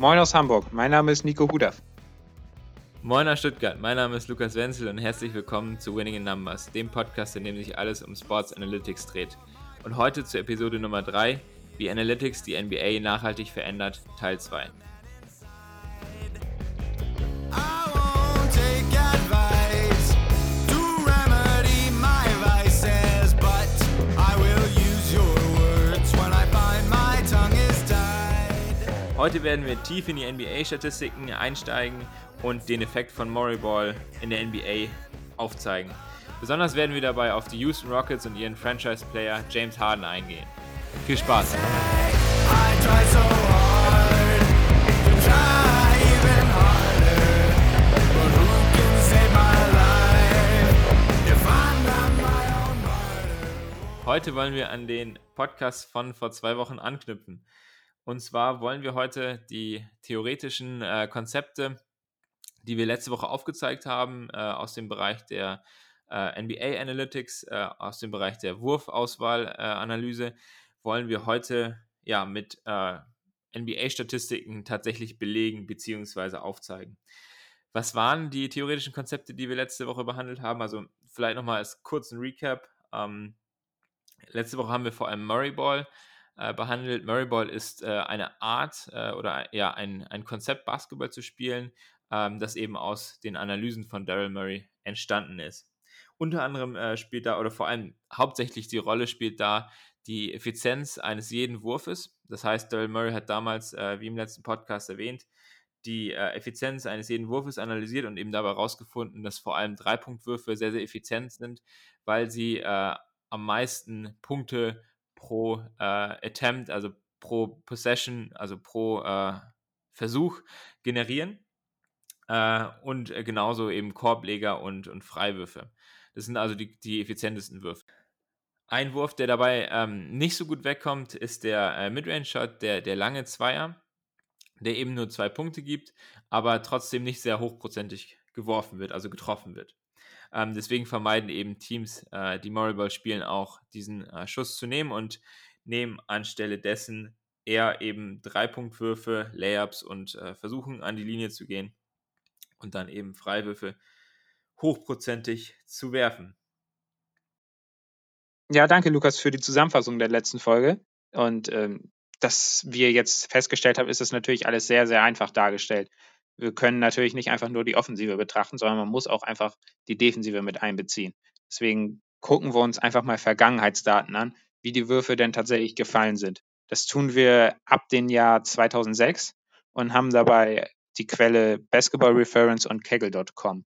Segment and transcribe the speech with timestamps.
[0.00, 1.82] Moin aus Hamburg, mein Name ist Nico Hudaf.
[3.02, 6.72] Moin aus Stuttgart, mein Name ist Lukas Wenzel und herzlich willkommen zu Winning in Numbers,
[6.72, 9.36] dem Podcast, in dem sich alles um Sports Analytics dreht.
[9.84, 11.38] Und heute zur Episode Nummer 3,
[11.76, 14.70] wie Analytics die NBA nachhaltig verändert, Teil 2.
[29.20, 32.00] Heute werden wir tief in die NBA-Statistiken einsteigen
[32.42, 34.88] und den Effekt von Murray Ball in der NBA
[35.36, 35.92] aufzeigen.
[36.40, 40.46] Besonders werden wir dabei auf die Houston Rockets und ihren Franchise-Player James Harden eingehen.
[41.06, 41.54] Viel Spaß!
[54.06, 57.44] Heute wollen wir an den Podcast von vor zwei Wochen anknüpfen.
[58.10, 61.76] Und zwar wollen wir heute die theoretischen äh, Konzepte,
[62.64, 65.62] die wir letzte Woche aufgezeigt haben, äh, aus dem Bereich der
[66.10, 70.34] äh, NBA Analytics, äh, aus dem Bereich der Wurfauswahlanalyse, äh,
[70.82, 72.98] wollen wir heute ja mit äh,
[73.56, 76.38] NBA-Statistiken tatsächlich belegen bzw.
[76.38, 76.98] aufzeigen.
[77.72, 80.62] Was waren die theoretischen Konzepte, die wir letzte Woche behandelt haben?
[80.62, 82.68] Also vielleicht nochmal als kurzen Recap.
[82.92, 83.36] Ähm,
[84.30, 85.86] letzte Woche haben wir vor allem Murray Ball
[86.36, 87.04] äh, behandelt.
[87.04, 91.72] Murray Ball ist äh, eine Art äh, oder ja ein, ein Konzept, Basketball zu spielen,
[92.10, 95.68] ähm, das eben aus den Analysen von Daryl Murray entstanden ist.
[96.16, 99.70] Unter anderem äh, spielt da oder vor allem hauptsächlich die Rolle spielt da
[100.06, 102.18] die Effizienz eines jeden Wurfes.
[102.28, 105.26] Das heißt, Daryl Murray hat damals, äh, wie im letzten Podcast erwähnt,
[105.86, 110.56] die äh, Effizienz eines jeden Wurfes analysiert und eben dabei herausgefunden, dass vor allem Dreipunktwürfe
[110.56, 111.62] sehr, sehr effizient sind,
[112.04, 112.62] weil sie
[113.30, 114.82] am meisten Punkte
[115.20, 119.34] pro äh, Attempt, also pro Possession, also pro äh,
[119.92, 120.40] Versuch
[120.82, 121.38] generieren.
[122.26, 125.70] Äh, und äh, genauso eben Korbleger und, und Freiwürfe.
[126.14, 127.84] Das sind also die, die effizientesten Würfe.
[128.66, 132.96] Ein Wurf, der dabei ähm, nicht so gut wegkommt, ist der äh, Midrange-Shot, der, der
[132.96, 133.82] lange Zweier,
[134.60, 135.92] der eben nur zwei Punkte gibt,
[136.30, 139.76] aber trotzdem nicht sehr hochprozentig geworfen wird, also getroffen wird.
[140.32, 144.92] Ähm, deswegen vermeiden eben Teams, äh, die Moriball spielen, auch diesen äh, Schuss zu nehmen
[144.92, 145.20] und
[145.64, 151.74] nehmen anstelle dessen eher eben Dreipunktwürfe, Layups und äh, versuchen an die Linie zu gehen
[152.58, 153.76] und dann eben Freiwürfe
[154.60, 156.36] hochprozentig zu werfen.
[158.52, 160.84] Ja, danke Lukas für die Zusammenfassung der letzten Folge.
[161.12, 165.90] Und ähm, dass wir jetzt festgestellt haben, ist es natürlich alles sehr, sehr einfach dargestellt
[166.36, 169.56] wir können natürlich nicht einfach nur die Offensive betrachten, sondern man muss auch einfach
[169.88, 171.14] die Defensive mit einbeziehen.
[171.50, 176.42] Deswegen gucken wir uns einfach mal Vergangenheitsdaten an, wie die Würfe denn tatsächlich gefallen sind.
[176.68, 179.34] Das tun wir ab dem Jahr 2006
[179.72, 183.64] und haben dabei die Quelle Basketball Reference und Kegel.com.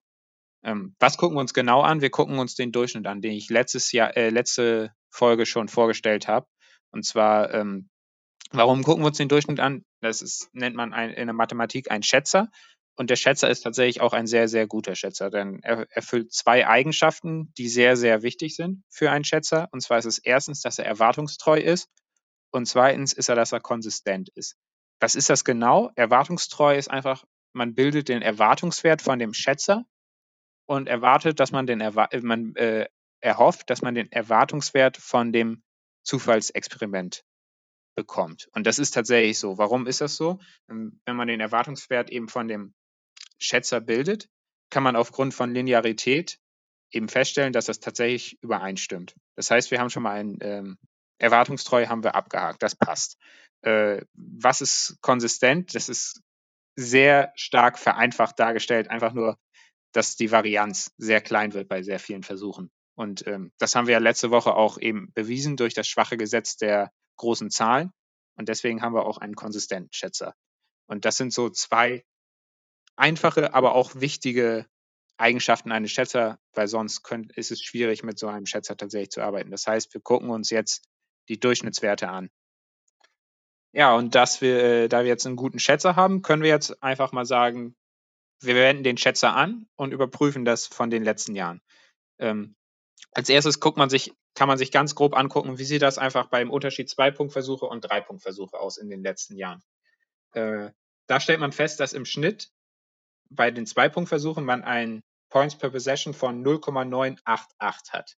[0.62, 2.00] Ähm, was gucken wir uns genau an?
[2.00, 6.26] Wir gucken uns den Durchschnitt an, den ich letztes Jahr, äh, letzte Folge schon vorgestellt
[6.26, 6.46] habe.
[6.91, 7.91] Und zwar ähm,
[8.54, 9.84] Warum gucken wir uns den Durchschnitt an?
[10.04, 12.50] Das ist, nennt man ein, in der Mathematik ein Schätzer.
[12.97, 16.66] Und der Schätzer ist tatsächlich auch ein sehr, sehr guter Schätzer, denn er erfüllt zwei
[16.66, 19.69] Eigenschaften, die sehr, sehr wichtig sind für einen Schätzer.
[19.72, 21.88] Und zwar ist es erstens, dass er erwartungstreu ist
[22.53, 24.56] und zweitens ist er, dass er konsistent ist.
[25.00, 25.91] Was ist das genau?
[25.97, 29.84] Erwartungstreu ist einfach, man bildet den Erwartungswert von dem Schätzer
[30.66, 32.87] und erwartet, dass man den Erwa man äh,
[33.20, 35.64] erhofft, dass man den Erwartungswert von dem
[36.04, 37.25] Zufallsexperiment
[37.94, 38.49] bekommt.
[38.53, 39.59] Und das ist tatsächlich so.
[39.59, 40.38] Warum ist das so?
[40.69, 42.75] Ähm, wenn man den Erwartungswert eben von dem
[43.38, 44.28] Schätzer bildet,
[44.71, 46.38] kann man aufgrund von Linearität
[46.91, 49.15] eben feststellen, dass das tatsächlich übereinstimmt.
[49.37, 50.78] Das heißt, wir haben schon mal ein ähm,
[51.19, 52.62] Erwartungstreu haben wir abgehakt.
[52.62, 53.19] Das passt.
[53.62, 55.75] Äh, was ist konsistent?
[55.75, 56.21] Das ist
[56.76, 58.88] sehr stark vereinfacht dargestellt.
[58.88, 59.38] Einfach nur,
[59.93, 62.70] dass die Varianz sehr klein wird bei sehr vielen Versuchen.
[62.97, 66.56] Und ähm, das haben wir ja letzte Woche auch eben bewiesen durch das schwache Gesetz
[66.56, 67.93] der großen Zahlen.
[68.37, 70.34] Und deswegen haben wir auch einen konsistenten Schätzer.
[70.87, 72.05] Und das sind so zwei
[72.96, 74.66] einfache, aber auch wichtige
[75.16, 79.22] Eigenschaften eines Schätzer, weil sonst könnt, ist es schwierig, mit so einem Schätzer tatsächlich zu
[79.22, 79.50] arbeiten.
[79.50, 80.88] Das heißt, wir gucken uns jetzt
[81.28, 82.31] die Durchschnittswerte an.
[83.72, 86.82] Ja, und dass wir, äh, da wir jetzt einen guten Schätzer haben, können wir jetzt
[86.82, 87.76] einfach mal sagen,
[88.40, 91.61] wir wenden den Schätzer an und überprüfen das von den letzten Jahren.
[92.19, 92.55] Ähm,
[93.14, 96.26] als erstes guckt man sich, kann man sich ganz grob angucken, wie sieht das einfach
[96.26, 99.62] beim Unterschied Zwei-Punkt-Versuche und Drei-Punkt-Versuche aus in den letzten Jahren.
[100.32, 100.70] Äh,
[101.06, 102.50] da stellt man fest, dass im Schnitt
[103.31, 108.16] bei den Zwei-Punkt-Versuchen man ein Points per Possession von 0,988 hat.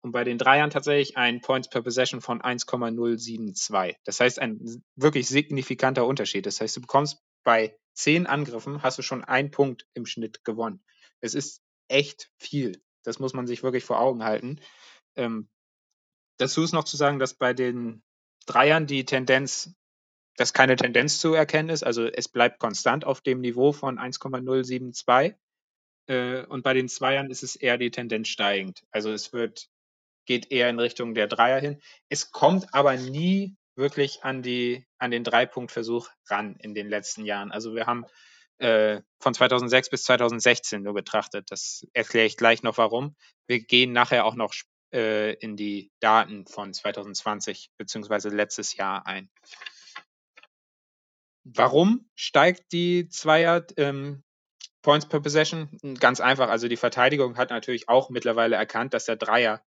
[0.00, 3.96] Und bei den Dreiern tatsächlich ein Points per Possession von 1,072.
[4.04, 6.46] Das heißt, ein wirklich signifikanter Unterschied.
[6.46, 10.84] Das heißt, du bekommst bei zehn Angriffen hast du schon einen Punkt im Schnitt gewonnen.
[11.20, 12.80] Es ist echt viel.
[13.04, 14.60] Das muss man sich wirklich vor Augen halten.
[15.16, 15.48] Ähm,
[16.38, 18.02] dazu ist noch zu sagen, dass bei den
[18.46, 19.74] Dreiern die Tendenz,
[20.36, 21.82] dass keine Tendenz zu erkennen ist.
[21.82, 25.34] Also es bleibt konstant auf dem Niveau von 1,072.
[26.06, 28.84] Äh, und bei den Zweiern ist es eher die Tendenz steigend.
[28.90, 29.68] Also es wird,
[30.26, 31.80] geht eher in Richtung der Dreier hin.
[32.08, 37.52] Es kommt aber nie wirklich an, die, an den Dreipunktversuch ran in den letzten Jahren.
[37.52, 38.06] Also wir haben
[38.58, 41.50] äh, von 2006 bis 2016 nur betrachtet.
[41.50, 43.16] Das erkläre ich gleich noch warum.
[43.46, 44.54] Wir gehen nachher auch noch
[44.92, 49.30] äh, in die Daten von 2020 beziehungsweise letztes Jahr ein.
[51.44, 54.22] Warum steigt die Zweier ähm,
[54.82, 55.68] Points per Possession?
[55.98, 56.48] Ganz einfach.
[56.48, 59.62] Also die Verteidigung hat natürlich auch mittlerweile erkannt, dass der Dreier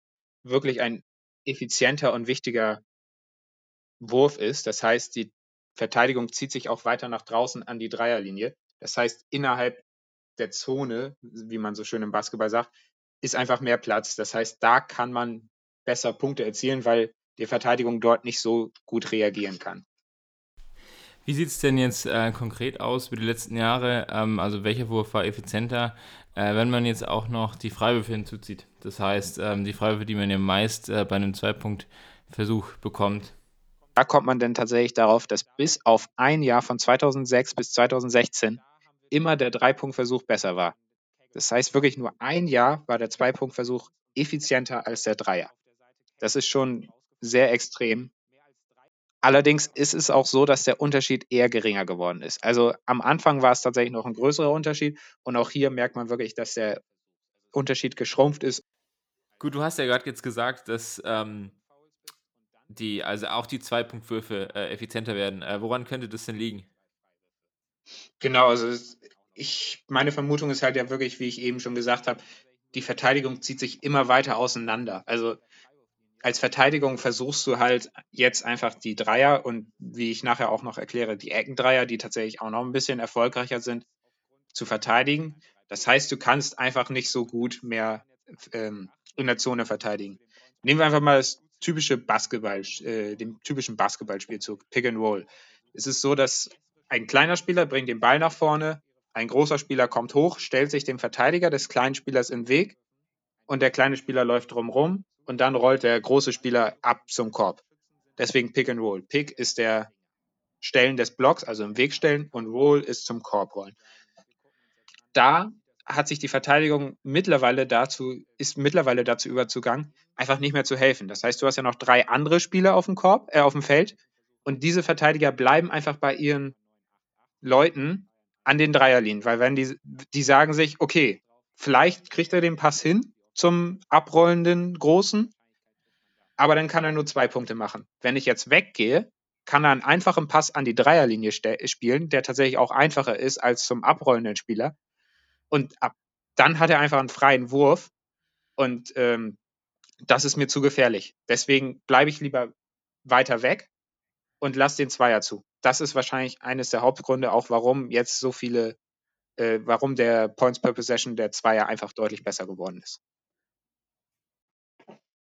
[0.43, 1.03] wirklich ein
[1.44, 2.82] effizienter und wichtiger
[4.00, 4.67] Wurf ist.
[4.67, 5.32] Das heißt, die
[5.77, 8.56] Verteidigung zieht sich auch weiter nach draußen an die Dreierlinie.
[8.81, 9.82] Das heißt, innerhalb
[10.38, 12.70] der Zone, wie man so schön im Basketball sagt,
[13.23, 14.17] ist einfach mehr Platz.
[14.17, 15.49] Das heißt, da kann man
[15.84, 19.87] besser Punkte erzielen, weil die Verteidigung dort nicht so gut reagieren kann.
[21.25, 24.06] Wie sieht es denn jetzt äh, konkret aus über die letzten Jahre?
[24.11, 25.96] Ähm, also welcher Wurf war effizienter,
[26.37, 28.69] äh, wenn man jetzt auch noch die Freiwürfe hinzuzieht?
[28.81, 33.32] Das heißt, ähm, die Freiwürfe, die man ja meist äh, bei einem Zweipunktversuch bekommt.
[33.96, 38.61] Da kommt man denn tatsächlich darauf, dass bis auf ein Jahr von 2006 bis 2016
[39.11, 40.76] immer der Dreipunktversuch besser war.
[41.32, 45.50] Das heißt wirklich nur ein Jahr war der Zweipunktversuch effizienter als der Dreier.
[46.19, 46.88] Das ist schon
[47.20, 48.11] sehr extrem.
[49.20, 52.44] Allerdings ist es auch so, dass der Unterschied eher geringer geworden ist.
[52.44, 56.08] Also am Anfang war es tatsächlich noch ein größerer Unterschied und auch hier merkt man
[56.08, 56.81] wirklich, dass der
[57.53, 58.62] Unterschied geschrumpft ist.
[59.38, 61.50] Gut, du hast ja gerade jetzt gesagt, dass ähm,
[62.69, 65.43] die, also auch die Zwei-Punktwürfe äh, effizienter werden.
[65.43, 66.67] Äh, woran könnte das denn liegen?
[68.19, 68.69] Genau, also
[69.35, 72.21] ich, meine Vermutung ist halt ja wirklich, wie ich eben schon gesagt habe,
[72.75, 75.03] die Verteidigung zieht sich immer weiter auseinander.
[75.06, 75.37] Also
[76.23, 80.79] als Verteidigung versuchst du halt jetzt einfach die Dreier und wie ich nachher auch noch
[80.79, 83.85] erkläre, die Eckendreier, die tatsächlich auch noch ein bisschen erfolgreicher sind,
[84.53, 85.41] zu verteidigen.
[85.69, 88.05] Das heißt, du kannst einfach nicht so gut mehr
[88.53, 90.19] ähm, in der Zone verteidigen.
[90.62, 95.27] Nehmen wir einfach mal das typische Basketball, äh, dem typischen Basketballspielzug, Pick and Roll.
[95.75, 96.50] Es ist so, dass
[96.88, 100.85] ein kleiner Spieler bringt den Ball nach vorne, ein großer Spieler kommt hoch, stellt sich
[100.85, 102.77] dem Verteidiger des kleinen Spielers im Weg
[103.47, 107.62] und der kleine Spieler läuft drumherum und dann rollt der große Spieler ab zum Korb.
[108.19, 109.03] Deswegen Pick and Roll.
[109.03, 109.93] Pick ist der
[110.61, 113.77] Stellen des Blocks, also im Weg stellen, und Roll ist zum Korb rollen.
[115.12, 115.50] Da
[115.85, 121.09] hat sich die Verteidigung mittlerweile dazu, ist mittlerweile dazu überzugangen, einfach nicht mehr zu helfen.
[121.09, 123.62] Das heißt, du hast ja noch drei andere Spieler auf dem Korb, äh, auf dem
[123.62, 123.97] Feld
[124.43, 126.55] und diese Verteidiger bleiben einfach bei ihren
[127.46, 128.10] Leuten
[128.44, 131.22] an den Dreierlinien, weil wenn die, die sagen sich, okay,
[131.54, 135.32] vielleicht kriegt er den Pass hin zum abrollenden Großen,
[136.37, 137.87] aber dann kann er nur zwei Punkte machen.
[138.00, 139.10] Wenn ich jetzt weggehe,
[139.46, 143.64] kann er einen einfachen Pass an die Dreierlinie spielen, der tatsächlich auch einfacher ist als
[143.64, 144.76] zum abrollenden Spieler.
[145.48, 145.94] Und ab,
[146.34, 147.91] dann hat er einfach einen freien Wurf
[148.56, 149.38] und ähm,
[150.00, 151.15] das ist mir zu gefährlich.
[151.29, 152.53] Deswegen bleibe ich lieber
[153.05, 153.70] weiter weg
[154.41, 155.44] und lasse den Zweier zu.
[155.63, 158.77] Das ist wahrscheinlich eines der Hauptgründe, auch warum jetzt so viele,
[159.36, 163.01] äh, warum der Points per Possession der Zweier einfach deutlich besser geworden ist.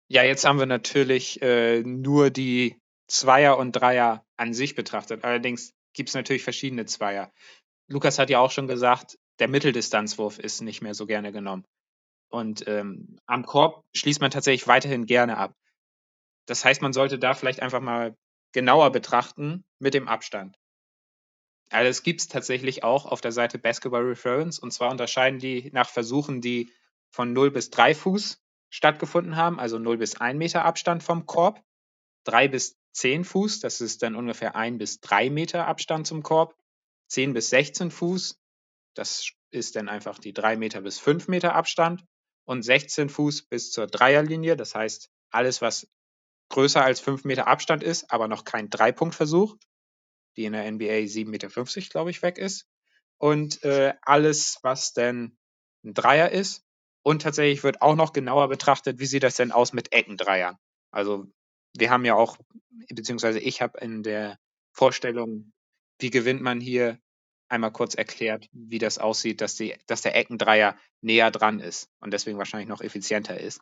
[0.08, 5.24] Ja, jetzt haben wir natürlich äh, nur die Zweier und Dreier an sich betrachtet.
[5.24, 7.32] Allerdings gibt es natürlich verschiedene Zweier.
[7.88, 11.66] Lukas hat ja auch schon gesagt, der Mitteldistanzwurf ist nicht mehr so gerne genommen.
[12.32, 15.56] Und ähm, am Korb schließt man tatsächlich weiterhin gerne ab.
[16.46, 18.16] Das heißt, man sollte da vielleicht einfach mal
[18.52, 20.58] genauer betrachten mit dem Abstand.
[21.70, 25.90] Also gibt es tatsächlich auch auf der Seite Basketball Reference und zwar unterscheiden die nach
[25.90, 26.72] Versuchen, die
[27.12, 31.64] von 0 bis 3 Fuß stattgefunden haben, also 0 bis 1 Meter Abstand vom Korb,
[32.26, 36.56] 3 bis 10 Fuß, das ist dann ungefähr 1 bis 3 Meter Abstand zum Korb,
[37.08, 38.40] 10 bis 16 Fuß,
[38.96, 42.04] das ist dann einfach die 3 Meter bis 5 Meter Abstand
[42.46, 44.56] und 16 Fuß bis zur Dreierlinie.
[44.56, 45.88] Das heißt, alles, was
[46.50, 49.56] größer als 5 Meter Abstand ist, aber noch kein Dreipunktversuch,
[50.36, 51.50] die in der NBA 7,50 Meter,
[51.90, 52.68] glaube ich, weg ist.
[53.18, 55.38] Und äh, alles, was denn
[55.84, 56.64] ein Dreier ist.
[57.04, 60.58] Und tatsächlich wird auch noch genauer betrachtet, wie sieht das denn aus mit Eckendreiern.
[60.92, 61.26] Also
[61.78, 62.38] wir haben ja auch,
[62.90, 64.38] beziehungsweise ich habe in der
[64.74, 65.52] Vorstellung,
[66.00, 67.00] wie gewinnt man hier,
[67.50, 72.14] einmal kurz erklärt, wie das aussieht, dass, die, dass der Eckendreier näher dran ist und
[72.14, 73.62] deswegen wahrscheinlich noch effizienter ist.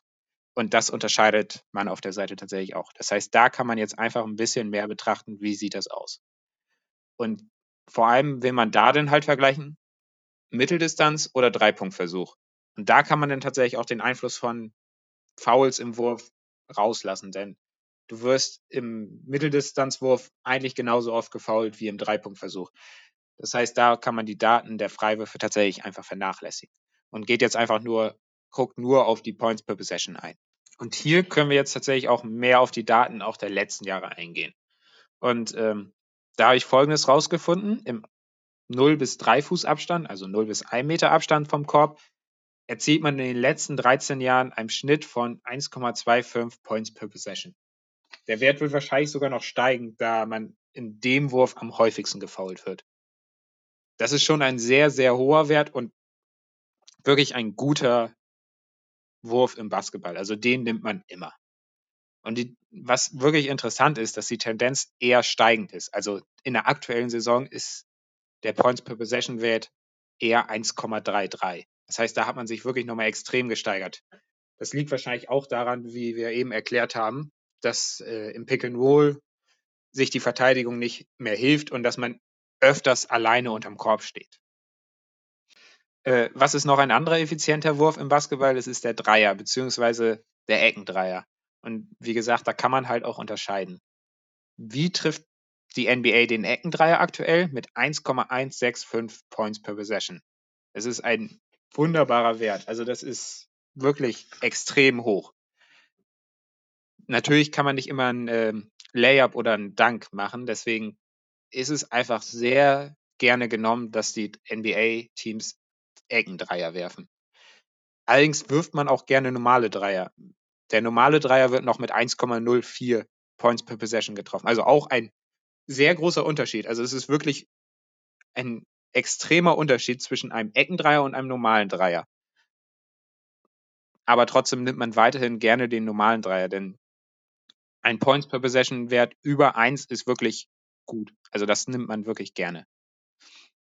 [0.58, 2.92] Und das unterscheidet man auf der Seite tatsächlich auch.
[2.94, 6.20] Das heißt, da kann man jetzt einfach ein bisschen mehr betrachten, wie sieht das aus.
[7.16, 7.44] Und
[7.88, 9.78] vor allem will man da dann halt vergleichen,
[10.50, 12.38] Mitteldistanz oder Dreipunktversuch.
[12.76, 14.74] Und da kann man dann tatsächlich auch den Einfluss von
[15.40, 16.28] Fouls im Wurf
[16.76, 17.56] rauslassen, denn
[18.08, 22.72] du wirst im Mitteldistanzwurf eigentlich genauso oft gefoult wie im Dreipunktversuch.
[23.38, 26.74] Das heißt, da kann man die Daten der Freiwürfe tatsächlich einfach vernachlässigen
[27.12, 30.36] und geht jetzt einfach nur, guckt nur auf die Points per Possession ein.
[30.78, 34.10] Und hier können wir jetzt tatsächlich auch mehr auf die Daten auch der letzten Jahre
[34.10, 34.54] eingehen.
[35.20, 35.94] Und ähm,
[36.36, 37.82] da habe ich Folgendes rausgefunden.
[37.86, 38.06] Im
[38.70, 42.00] 0 bis 3 Fuß Abstand, also 0 bis 1 Meter Abstand vom Korb,
[42.68, 47.56] erzielt man in den letzten 13 Jahren einen Schnitt von 1,25 Points per Possession.
[48.28, 52.66] Der Wert wird wahrscheinlich sogar noch steigen, da man in dem Wurf am häufigsten gefoult
[52.66, 52.86] wird.
[53.98, 55.92] Das ist schon ein sehr, sehr hoher Wert und
[57.04, 58.14] wirklich ein guter
[59.22, 60.18] Wurf im Basketball.
[60.18, 61.34] Also den nimmt man immer.
[62.24, 65.94] Und die, was wirklich interessant ist, dass die Tendenz eher steigend ist.
[65.94, 67.86] Also in der aktuellen Saison ist
[68.44, 69.72] der Points per Possession Wert
[70.20, 71.66] eher 1,33.
[71.88, 74.02] Das heißt, da hat man sich wirklich nochmal extrem gesteigert.
[74.58, 77.32] Das liegt wahrscheinlich auch daran, wie wir eben erklärt haben,
[77.62, 79.22] dass äh, im Pick and Roll
[79.92, 82.20] sich die Verteidigung nicht mehr hilft und dass man
[82.60, 84.40] öfters alleine unterm Korb steht.
[86.08, 88.56] Äh, was ist noch ein anderer effizienter Wurf im Basketball?
[88.56, 91.26] Das ist der Dreier, beziehungsweise der Eckendreier.
[91.62, 93.82] Und wie gesagt, da kann man halt auch unterscheiden.
[94.56, 95.26] Wie trifft
[95.76, 97.50] die NBA den Eckendreier aktuell?
[97.50, 100.22] Mit 1,165 Points per Possession.
[100.72, 101.42] Das ist ein
[101.74, 102.70] wunderbarer Wert.
[102.70, 105.34] Also das ist wirklich extrem hoch.
[107.08, 108.54] Natürlich kann man nicht immer ein äh,
[108.94, 110.98] Layup oder ein Dunk machen, deswegen
[111.52, 115.60] ist es einfach sehr gerne genommen, dass die NBA-Teams
[116.10, 117.08] Eckendreier werfen.
[118.06, 120.12] Allerdings wirft man auch gerne normale Dreier.
[120.72, 123.06] Der normale Dreier wird noch mit 1,04
[123.38, 124.48] Points per Possession getroffen.
[124.48, 125.12] Also auch ein
[125.68, 126.68] sehr großer Unterschied.
[126.68, 127.48] Also es ist wirklich
[128.34, 132.08] ein extremer Unterschied zwischen einem Eckendreier und einem normalen Dreier.
[134.06, 136.78] Aber trotzdem nimmt man weiterhin gerne den normalen Dreier, denn
[137.82, 140.48] ein Points per Possession Wert über 1 ist wirklich
[140.86, 141.14] gut.
[141.32, 142.66] Also das nimmt man wirklich gerne.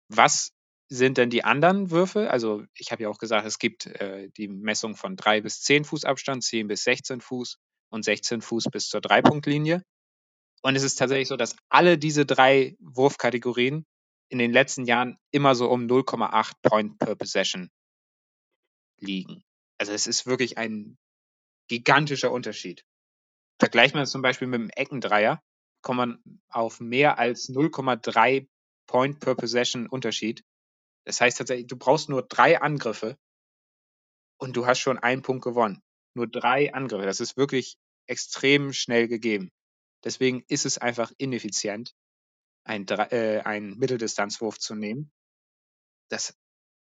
[0.08, 0.52] Was
[0.92, 2.30] sind denn die anderen Würfe?
[2.30, 5.84] Also ich habe ja auch gesagt, es gibt äh, die Messung von 3 bis 10
[5.84, 7.58] Fuß Abstand, 10 bis 16 Fuß
[7.90, 9.82] und 16 Fuß bis zur Dreipunktlinie.
[10.62, 13.86] Und es ist tatsächlich so, dass alle diese drei Wurfkategorien
[14.28, 17.70] in den letzten Jahren immer so um 0,8 Point per Possession
[18.98, 19.42] liegen.
[19.78, 20.96] Also es ist wirklich ein
[21.68, 22.84] gigantischer Unterschied.
[23.58, 25.42] Vergleicht man es zum Beispiel mit dem Eckendreier,
[25.82, 28.46] kommt man auf mehr als 0,3
[28.86, 30.44] Point per Possession Unterschied.
[31.04, 33.16] Das heißt tatsächlich, du brauchst nur drei Angriffe
[34.38, 35.82] und du hast schon einen Punkt gewonnen.
[36.14, 37.06] Nur drei Angriffe.
[37.06, 39.50] Das ist wirklich extrem schnell gegeben.
[40.04, 41.94] Deswegen ist es einfach ineffizient,
[42.64, 45.10] einen, äh, einen Mitteldistanzwurf zu nehmen.
[46.08, 46.36] Das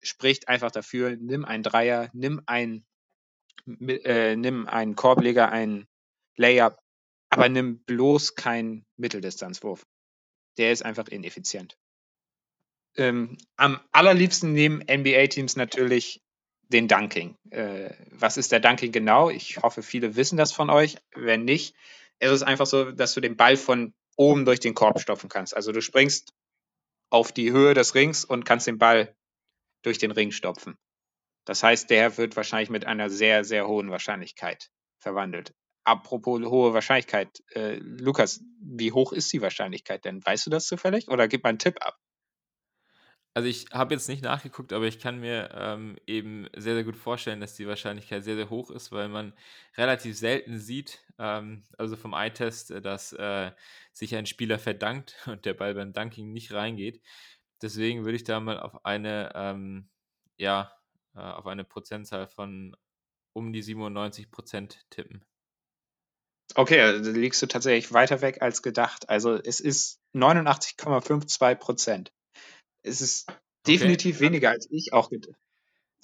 [0.02, 2.86] spricht einfach dafür, nimm einen Dreier, nimm einen,
[3.66, 5.86] äh, nimm einen Korbleger, einen
[6.36, 6.78] Layup,
[7.30, 9.86] aber nimm bloß keinen Mitteldistanzwurf.
[10.56, 11.76] Der ist einfach ineffizient.
[12.96, 16.22] Ähm, am allerliebsten nehmen NBA-Teams natürlich
[16.68, 17.36] den Dunking.
[17.50, 19.30] Äh, was ist der Dunking genau?
[19.30, 20.96] Ich hoffe, viele wissen das von euch.
[21.14, 21.74] Wenn nicht,
[22.20, 25.56] ist es einfach so, dass du den Ball von oben durch den Korb stopfen kannst.
[25.56, 26.32] Also du springst
[27.10, 29.14] auf die Höhe des Rings und kannst den Ball
[29.82, 30.76] durch den Ring stopfen.
[31.44, 35.52] Das heißt, der wird wahrscheinlich mit einer sehr, sehr hohen Wahrscheinlichkeit verwandelt.
[35.84, 40.24] Apropos hohe Wahrscheinlichkeit, äh, Lukas, wie hoch ist die Wahrscheinlichkeit denn?
[40.24, 41.98] Weißt du das zufällig oder gib mal einen Tipp ab?
[43.36, 46.96] Also ich habe jetzt nicht nachgeguckt, aber ich kann mir ähm, eben sehr, sehr gut
[46.96, 49.32] vorstellen, dass die Wahrscheinlichkeit sehr, sehr hoch ist, weil man
[49.76, 53.50] relativ selten sieht, ähm, also vom Eye-Test, äh, dass äh,
[53.92, 57.02] sich ein Spieler verdankt und der Ball beim Dunking nicht reingeht.
[57.60, 59.88] Deswegen würde ich da mal auf eine, ähm,
[60.36, 60.72] ja,
[61.16, 62.76] äh, auf eine Prozentzahl von
[63.32, 65.24] um die 97 Prozent tippen.
[66.54, 69.08] Okay, also liegst du tatsächlich weiter weg als gedacht.
[69.08, 72.12] Also es ist 89,52 Prozent.
[72.84, 73.26] Es ist
[73.66, 74.26] definitiv okay.
[74.26, 75.36] weniger als ich auch gedacht.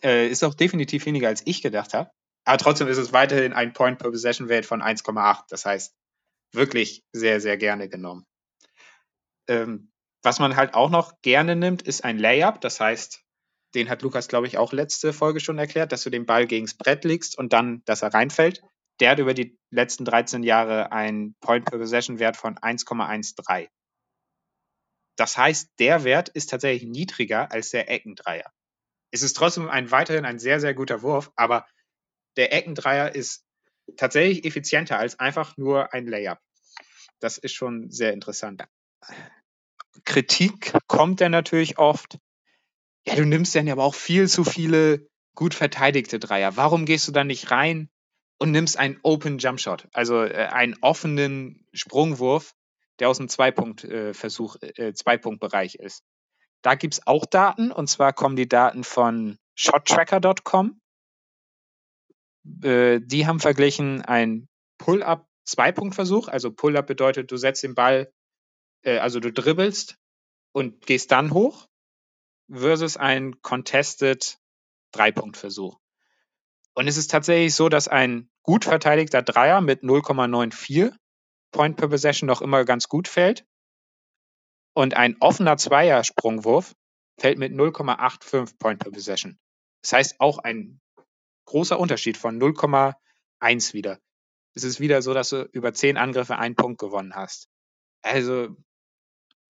[0.02, 2.10] Äh, ist auch definitiv weniger als ich gedacht habe.
[2.44, 5.44] Aber trotzdem ist es weiterhin ein Point per Possession Wert von 1,8.
[5.48, 5.94] Das heißt,
[6.52, 8.26] wirklich sehr, sehr gerne genommen.
[9.46, 12.60] Ähm, was man halt auch noch gerne nimmt, ist ein Layup.
[12.60, 13.22] Das heißt,
[13.74, 16.74] den hat Lukas, glaube ich, auch letzte Folge schon erklärt, dass du den Ball gegens
[16.74, 18.62] Brett legst und dann, dass er reinfällt.
[19.00, 23.68] Der hat über die letzten 13 Jahre einen Point per Possession Wert von 1,13.
[25.16, 28.52] Das heißt, der Wert ist tatsächlich niedriger als der Eckendreier.
[29.10, 31.66] Es ist trotzdem ein, weiterhin ein sehr, sehr guter Wurf, aber
[32.36, 33.44] der Eckendreier ist
[33.96, 36.38] tatsächlich effizienter als einfach nur ein Layup.
[37.18, 38.64] Das ist schon sehr interessant.
[40.04, 42.18] Kritik kommt dann natürlich oft,
[43.06, 46.56] ja, du nimmst dann aber auch viel zu viele gut verteidigte Dreier.
[46.56, 47.90] Warum gehst du dann nicht rein
[48.38, 52.54] und nimmst einen Open Jump Shot, also äh, einen offenen Sprungwurf,
[53.00, 56.02] der aus dem Zweipunkt-Versuch, äh, äh, Zweipunktbereich ist.
[56.62, 60.80] Da gibt es auch Daten, und zwar kommen die Daten von shottracker.com.
[62.62, 68.12] Äh, die haben verglichen ein Pull-up Zweipunktversuch, also Pull-up bedeutet, du setzt den Ball,
[68.84, 69.98] also du dribbelst
[70.52, 71.66] und gehst dann hoch,
[72.50, 74.38] versus ein Contested
[74.92, 75.78] Dreipunktversuch.
[76.74, 80.94] Und es ist tatsächlich so, dass ein gut verteidigter Dreier mit 0,94
[81.52, 83.44] Point per Possession noch immer ganz gut fällt.
[84.74, 86.74] Und ein offener Zweier-Sprungwurf
[87.18, 89.38] fällt mit 0,85 Point per Possession.
[89.82, 90.80] Das heißt auch ein
[91.46, 93.98] großer Unterschied von 0,1 wieder.
[94.54, 97.48] Es ist wieder so, dass du über 10 Angriffe einen Punkt gewonnen hast.
[98.02, 98.56] Also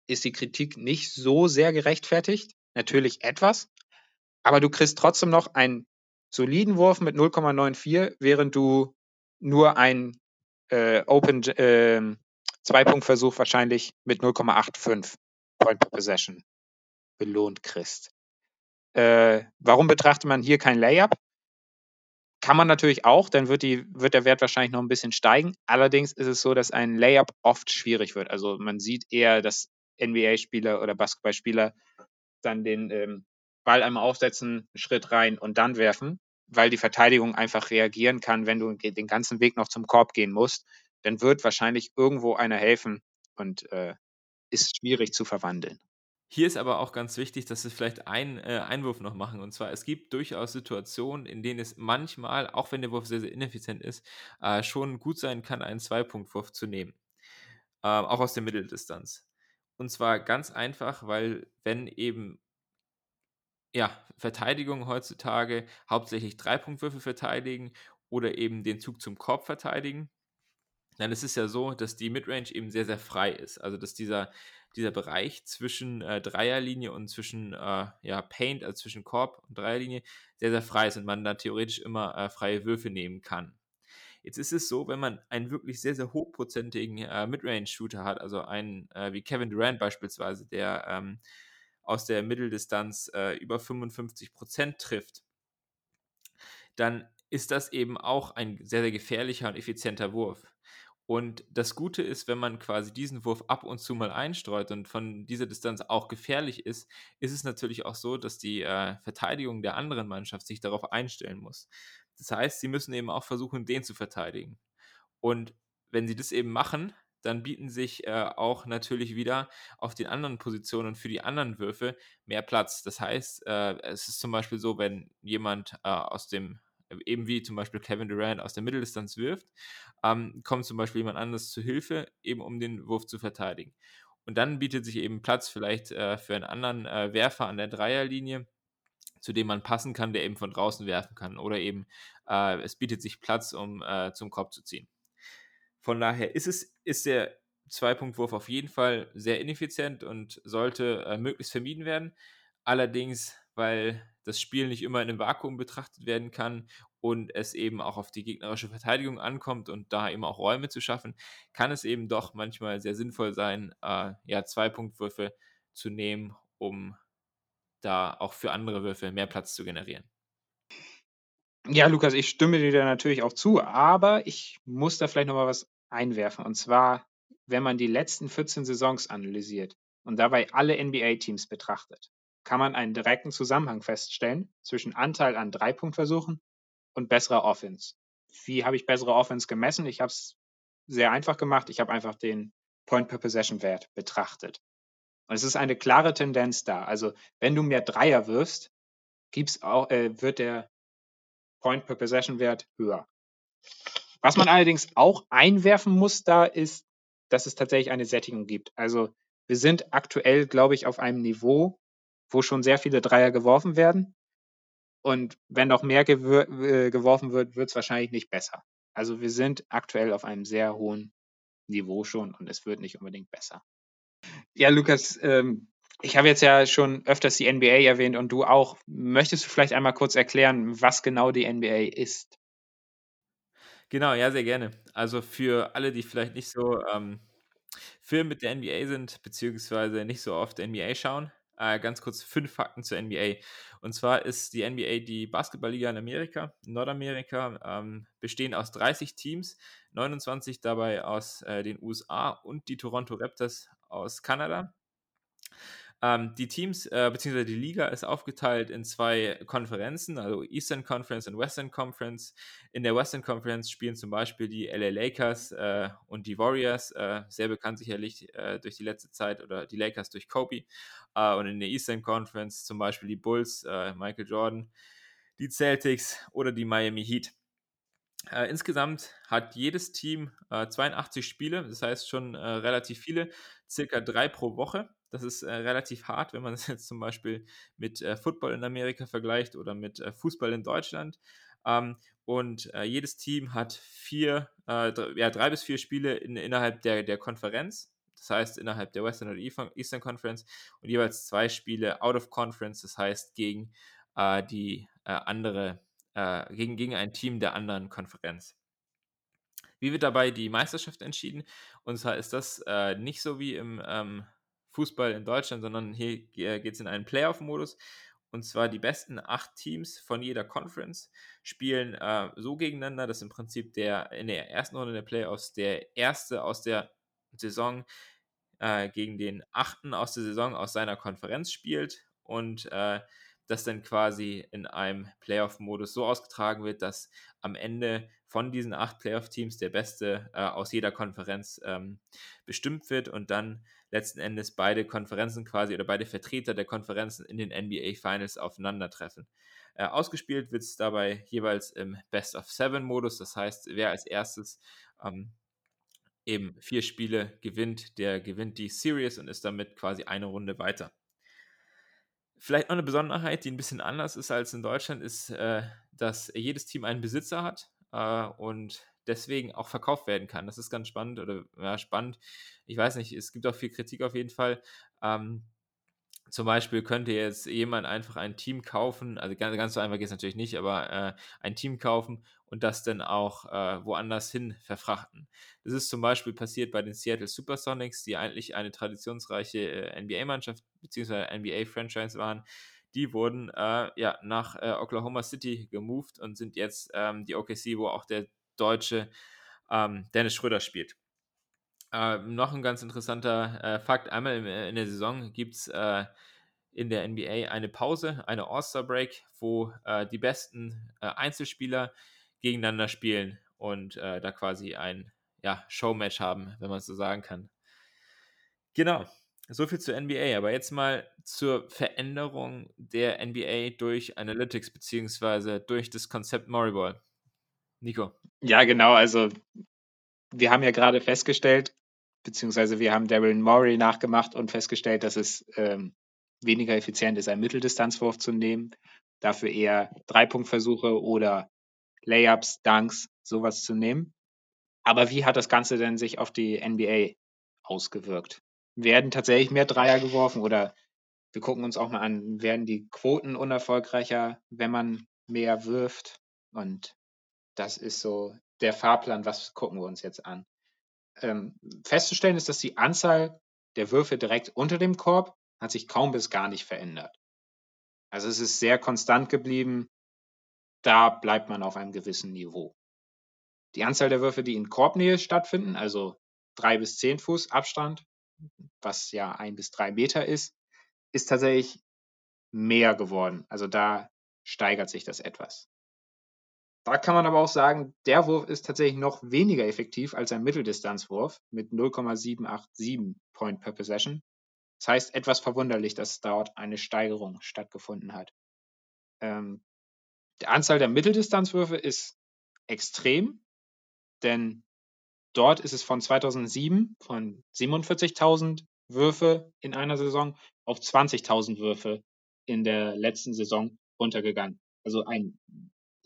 [0.07, 2.55] ist die Kritik nicht so sehr gerechtfertigt.
[2.75, 3.69] Natürlich etwas.
[4.43, 5.85] Aber du kriegst trotzdem noch einen
[6.33, 8.95] soliden Wurf mit 0,94, während du
[9.39, 10.19] nur einen
[10.69, 12.15] äh, Open äh,
[12.63, 15.15] Zwei-Punkt-Versuch wahrscheinlich mit 0,85
[15.59, 16.43] Point per Possession
[17.17, 18.11] belohnt kriegst.
[18.93, 21.15] Äh, warum betrachtet man hier kein Layup?
[22.41, 25.53] Kann man natürlich auch, dann wird, die, wird der Wert wahrscheinlich noch ein bisschen steigen.
[25.65, 28.31] Allerdings ist es so, dass ein Layup oft schwierig wird.
[28.31, 29.69] Also man sieht eher, dass
[30.01, 31.73] NBA-Spieler oder Basketballspieler
[32.41, 33.25] dann den ähm,
[33.65, 36.19] Ball einmal aufsetzen, Schritt rein und dann werfen,
[36.49, 40.31] weil die Verteidigung einfach reagieren kann, wenn du den ganzen Weg noch zum Korb gehen
[40.31, 40.65] musst.
[41.03, 43.01] Dann wird wahrscheinlich irgendwo einer helfen
[43.35, 43.95] und äh,
[44.49, 45.79] ist schwierig zu verwandeln.
[46.31, 49.39] Hier ist aber auch ganz wichtig, dass wir vielleicht einen äh, Einwurf noch machen.
[49.39, 53.19] Und zwar, es gibt durchaus Situationen, in denen es manchmal, auch wenn der Wurf sehr,
[53.19, 54.05] sehr ineffizient ist,
[54.39, 56.93] äh, schon gut sein kann, einen Zweipunktwurf zu nehmen.
[57.81, 59.25] Äh, auch aus der Mitteldistanz.
[59.77, 62.39] Und zwar ganz einfach, weil wenn eben
[63.73, 67.73] ja, Verteidigung heutzutage hauptsächlich Dreipunktwürfe verteidigen
[68.09, 70.09] oder eben den Zug zum Korb verteidigen,
[70.97, 73.57] dann ist es ja so, dass die Midrange eben sehr, sehr frei ist.
[73.59, 74.31] Also dass dieser,
[74.75, 80.03] dieser Bereich zwischen äh, Dreierlinie und zwischen äh, ja, Paint, also zwischen Korb und Dreierlinie,
[80.37, 83.55] sehr, sehr frei ist und man da theoretisch immer äh, freie Würfe nehmen kann.
[84.21, 88.41] Jetzt ist es so, wenn man einen wirklich sehr, sehr hochprozentigen äh, Midrange-Shooter hat, also
[88.41, 91.19] einen äh, wie Kevin Durant beispielsweise, der ähm,
[91.89, 95.23] aus der Mitteldistanz äh, über 55% trifft,
[96.75, 100.45] dann ist das eben auch ein sehr, sehr gefährlicher und effizienter Wurf.
[101.07, 104.87] Und das Gute ist, wenn man quasi diesen Wurf ab und zu mal einstreut und
[104.87, 106.87] von dieser Distanz auch gefährlich ist,
[107.19, 111.39] ist es natürlich auch so, dass die äh, Verteidigung der anderen Mannschaft sich darauf einstellen
[111.39, 111.67] muss.
[112.19, 114.59] Das heißt, sie müssen eben auch versuchen, den zu verteidigen.
[115.19, 115.55] Und
[115.89, 120.37] wenn sie das eben machen, dann bieten sich äh, auch natürlich wieder auf den anderen
[120.37, 122.83] Positionen für die anderen Würfe mehr Platz.
[122.83, 126.59] Das heißt, äh, es ist zum Beispiel so, wenn jemand äh, aus dem
[127.05, 129.47] eben wie zum Beispiel Kevin Durant aus der Mitteldistanz wirft,
[130.03, 133.73] ähm, kommt zum Beispiel jemand anderes zu Hilfe, eben um den Wurf zu verteidigen.
[134.25, 137.67] Und dann bietet sich eben Platz vielleicht äh, für einen anderen äh, Werfer an der
[137.67, 138.47] Dreierlinie,
[139.21, 141.37] zu dem man passen kann, der eben von draußen werfen kann.
[141.37, 141.87] Oder eben
[142.27, 144.87] äh, es bietet sich Platz, um zum Korb zu ziehen.
[145.81, 147.37] Von daher ist es, ist der
[147.69, 152.15] Zweipunktwurf auf jeden Fall sehr ineffizient und sollte äh, möglichst vermieden werden.
[152.63, 156.69] Allerdings, weil das Spiel nicht immer in einem Vakuum betrachtet werden kann
[157.01, 160.81] und es eben auch auf die gegnerische Verteidigung ankommt und da eben auch Räume zu
[160.81, 161.15] schaffen,
[161.53, 165.33] kann es eben doch manchmal sehr sinnvoll sein, äh, ja, Zwei-Punkt-Würfe
[165.73, 166.95] zu nehmen, um
[167.81, 170.09] da auch für andere Würfe mehr Platz zu generieren.
[171.67, 175.47] Ja, Lukas, ich stimme dir da natürlich auch zu, aber ich muss da vielleicht nochmal
[175.47, 176.45] was einwerfen.
[176.45, 177.05] Und zwar,
[177.45, 182.11] wenn man die letzten 14 Saisons analysiert und dabei alle NBA-Teams betrachtet,
[182.43, 186.41] kann man einen direkten Zusammenhang feststellen zwischen Anteil an Dreipunktversuchen
[186.95, 187.95] und besserer Offense.
[188.45, 189.85] Wie habe ich bessere Offense gemessen?
[189.85, 190.37] Ich habe es
[190.87, 191.69] sehr einfach gemacht.
[191.69, 192.53] Ich habe einfach den
[192.87, 194.61] Point-per-Possession-Wert betrachtet.
[195.27, 196.83] Und es ist eine klare Tendenz da.
[196.83, 198.71] Also, wenn du mehr Dreier wirfst,
[199.31, 200.69] gibt's auch, äh, wird der
[201.61, 203.07] Point-per-Possession-Wert höher.
[204.21, 206.85] Was man allerdings auch einwerfen muss da ist,
[207.29, 208.71] dass es tatsächlich eine Sättigung gibt.
[208.75, 209.13] Also
[209.47, 211.79] wir sind aktuell, glaube ich, auf einem Niveau,
[212.29, 214.15] wo schon sehr viele Dreier geworfen werden.
[215.01, 218.63] Und wenn noch mehr äh, geworfen wird, wird es wahrscheinlich nicht besser.
[218.93, 221.13] Also wir sind aktuell auf einem sehr hohen
[221.67, 223.63] Niveau schon und es wird nicht unbedingt besser.
[224.53, 225.68] Ja, Lukas, ähm,
[226.01, 228.77] ich habe jetzt ja schon öfters die NBA erwähnt und du auch.
[228.87, 232.39] Möchtest du vielleicht einmal kurz erklären, was genau die NBA ist?
[233.89, 234.71] Genau, ja, sehr gerne.
[234.93, 237.19] Also für alle, die vielleicht nicht so ähm,
[238.01, 241.31] firm mit der NBA sind, beziehungsweise nicht so oft NBA schauen.
[241.57, 243.35] Äh, ganz kurz fünf Fakten zur NBA.
[243.81, 249.57] Und zwar ist die NBA die Basketballliga in Amerika, Nordamerika, ähm, bestehen aus 30 Teams,
[249.91, 254.73] 29 dabei aus äh, den USA und die Toronto Raptors aus Kanada.
[256.01, 261.27] Ähm, die Teams, äh, beziehungsweise die Liga ist aufgeteilt in zwei Konferenzen, also Eastern Conference
[261.27, 262.33] und Western Conference.
[262.71, 267.23] In der Western Conference spielen zum Beispiel die LA Lakers äh, und die Warriors, äh,
[267.27, 270.63] sehr bekannt sicherlich äh, durch die letzte Zeit, oder die Lakers durch Kobe.
[271.15, 274.71] Äh, und in der Eastern Conference zum Beispiel die Bulls, äh, Michael Jordan,
[275.37, 277.33] die Celtics oder die Miami Heat.
[278.31, 283.29] Äh, insgesamt hat jedes Team äh, 82 Spiele, das heißt schon äh, relativ viele,
[283.69, 284.89] circa drei pro Woche.
[285.09, 287.45] Das ist äh, relativ hart, wenn man es jetzt zum Beispiel
[287.77, 291.19] mit äh, Football in Amerika vergleicht oder mit äh, Fußball in Deutschland.
[291.65, 297.17] Ähm, und jedes Team hat vier, ja, drei bis vier Spiele in, innerhalb der, der
[297.17, 297.91] Konferenz.
[298.17, 300.45] Das heißt, innerhalb der Western oder Eastern Conference
[300.79, 303.73] und jeweils zwei Spiele out of Conference, das heißt gegen
[304.51, 305.79] die andere
[306.19, 308.57] äh, gegen, gegen ein Team der anderen Konferenz.
[309.79, 311.43] Wie wird dabei die Meisterschaft entschieden?
[311.83, 314.25] Und zwar ist das äh, nicht so wie im ähm,
[314.71, 317.77] Fußball in Deutschland, sondern hier äh, geht es in einen Playoff-Modus.
[318.31, 323.29] Und zwar die besten acht Teams von jeder Conference spielen äh, so gegeneinander, dass im
[323.29, 326.91] Prinzip der in der ersten Runde der Playoffs der erste aus der
[327.35, 327.85] Saison
[328.59, 332.99] äh, gegen den achten aus der Saison aus seiner Konferenz spielt und äh,
[333.47, 337.09] das dann quasi in einem Playoff-Modus so ausgetragen wird, dass
[337.41, 341.99] am Ende von diesen acht Playoff-Teams der Beste äh, aus jeder Konferenz ähm,
[342.45, 347.37] bestimmt wird und dann letzten Endes beide Konferenzen quasi oder beide Vertreter der Konferenzen in
[347.37, 349.27] den NBA Finals aufeinandertreffen.
[349.75, 354.05] Äh, ausgespielt wird es dabei jeweils im Best of Seven Modus, das heißt, wer als
[354.05, 354.59] erstes
[355.03, 355.31] ähm,
[356.25, 360.91] eben vier Spiele gewinnt, der gewinnt die Series und ist damit quasi eine Runde weiter.
[362.37, 366.31] Vielleicht noch eine Besonderheit, die ein bisschen anders ist als in Deutschland, ist, äh, dass
[366.35, 370.45] jedes Team einen Besitzer hat äh, und deswegen auch verkauft werden kann.
[370.45, 372.19] Das ist ganz spannend oder ja, spannend.
[372.65, 374.61] Ich weiß nicht, es gibt auch viel Kritik auf jeden Fall.
[375.01, 375.43] Ähm,
[376.29, 380.05] zum Beispiel könnte jetzt jemand einfach ein Team kaufen, also ganz, ganz so einfach geht
[380.05, 384.55] es natürlich nicht, aber äh, ein Team kaufen und das dann auch äh, woanders hin
[384.63, 385.27] verfrachten.
[385.63, 390.63] Das ist zum Beispiel passiert bei den Seattle Supersonics, die eigentlich eine traditionsreiche äh, NBA-Mannschaft
[390.81, 391.35] bzw.
[391.37, 392.43] NBA-Franchise waren.
[392.95, 397.77] Die wurden äh, ja, nach äh, Oklahoma City gemoved und sind jetzt ähm, die OKC,
[397.77, 398.27] wo auch der
[398.59, 399.09] deutsche
[399.69, 400.95] ähm, Dennis Schröder spielt.
[401.91, 406.05] Äh, noch ein ganz interessanter äh, Fakt: einmal in, in der Saison gibt es äh,
[406.71, 411.93] in der NBA eine Pause, eine All-Star-Break, wo äh, die besten äh, Einzelspieler
[412.41, 415.11] gegeneinander spielen und äh, da quasi ein
[415.43, 417.49] ja, Showmatch haben, wenn man es so sagen kann.
[418.73, 419.05] Genau,
[419.49, 420.37] so viel zur NBA.
[420.37, 427.01] Aber jetzt mal zur Veränderung der NBA durch Analytics beziehungsweise durch das Konzept Moriball.
[427.81, 428.11] Nico.
[428.41, 428.93] Ja, genau.
[428.93, 429.29] Also
[430.31, 431.73] wir haben ja gerade festgestellt,
[432.23, 435.95] beziehungsweise wir haben Daryl Morey nachgemacht und festgestellt, dass es ähm,
[436.41, 438.71] weniger effizient ist, einen Mitteldistanzwurf zu nehmen,
[439.19, 441.49] dafür eher Dreipunktversuche oder
[442.03, 444.13] Layups, Dunks, sowas zu nehmen.
[444.83, 447.15] Aber wie hat das Ganze denn sich auf die NBA
[447.63, 448.41] ausgewirkt?
[448.75, 450.73] Werden tatsächlich mehr Dreier geworfen oder
[451.33, 456.19] wir gucken uns auch mal an, werden die Quoten unerfolgreicher, wenn man mehr wirft?
[456.53, 456.95] Und
[457.59, 460.45] das ist so der Fahrplan, was gucken wir uns jetzt an?
[461.21, 463.39] Ähm, festzustellen ist, dass die Anzahl
[463.75, 467.13] der Würfe direkt unter dem Korb hat sich kaum bis gar nicht verändert.
[468.11, 469.89] Also es ist sehr konstant geblieben.
[470.83, 472.73] Da bleibt man auf einem gewissen Niveau.
[473.75, 476.17] Die Anzahl der Würfe, die in Korbnähe stattfinden, also
[476.55, 478.05] drei bis zehn Fuß Abstand,
[478.81, 480.55] was ja ein bis drei Meter ist,
[481.11, 481.83] ist tatsächlich
[482.51, 483.45] mehr geworden.
[483.49, 484.09] Also da
[484.43, 485.68] steigert sich das etwas.
[486.89, 490.41] Da kann man aber auch sagen, der Wurf ist tatsächlich noch weniger effektiv als ein
[490.41, 494.23] Mitteldistanzwurf mit 0,787 Point per Possession.
[494.79, 498.33] Das heißt, etwas verwunderlich, dass dort eine Steigerung stattgefunden hat.
[499.21, 499.63] Ähm,
[500.41, 502.17] die Anzahl der Mitteldistanzwürfe ist
[502.65, 503.43] extrem,
[504.23, 504.63] denn
[505.33, 512.01] dort ist es von 2007 von 47.000 Würfe in einer Saison auf 20.000 Würfe
[512.47, 514.59] in der letzten Saison runtergegangen.
[514.83, 515.37] Also ein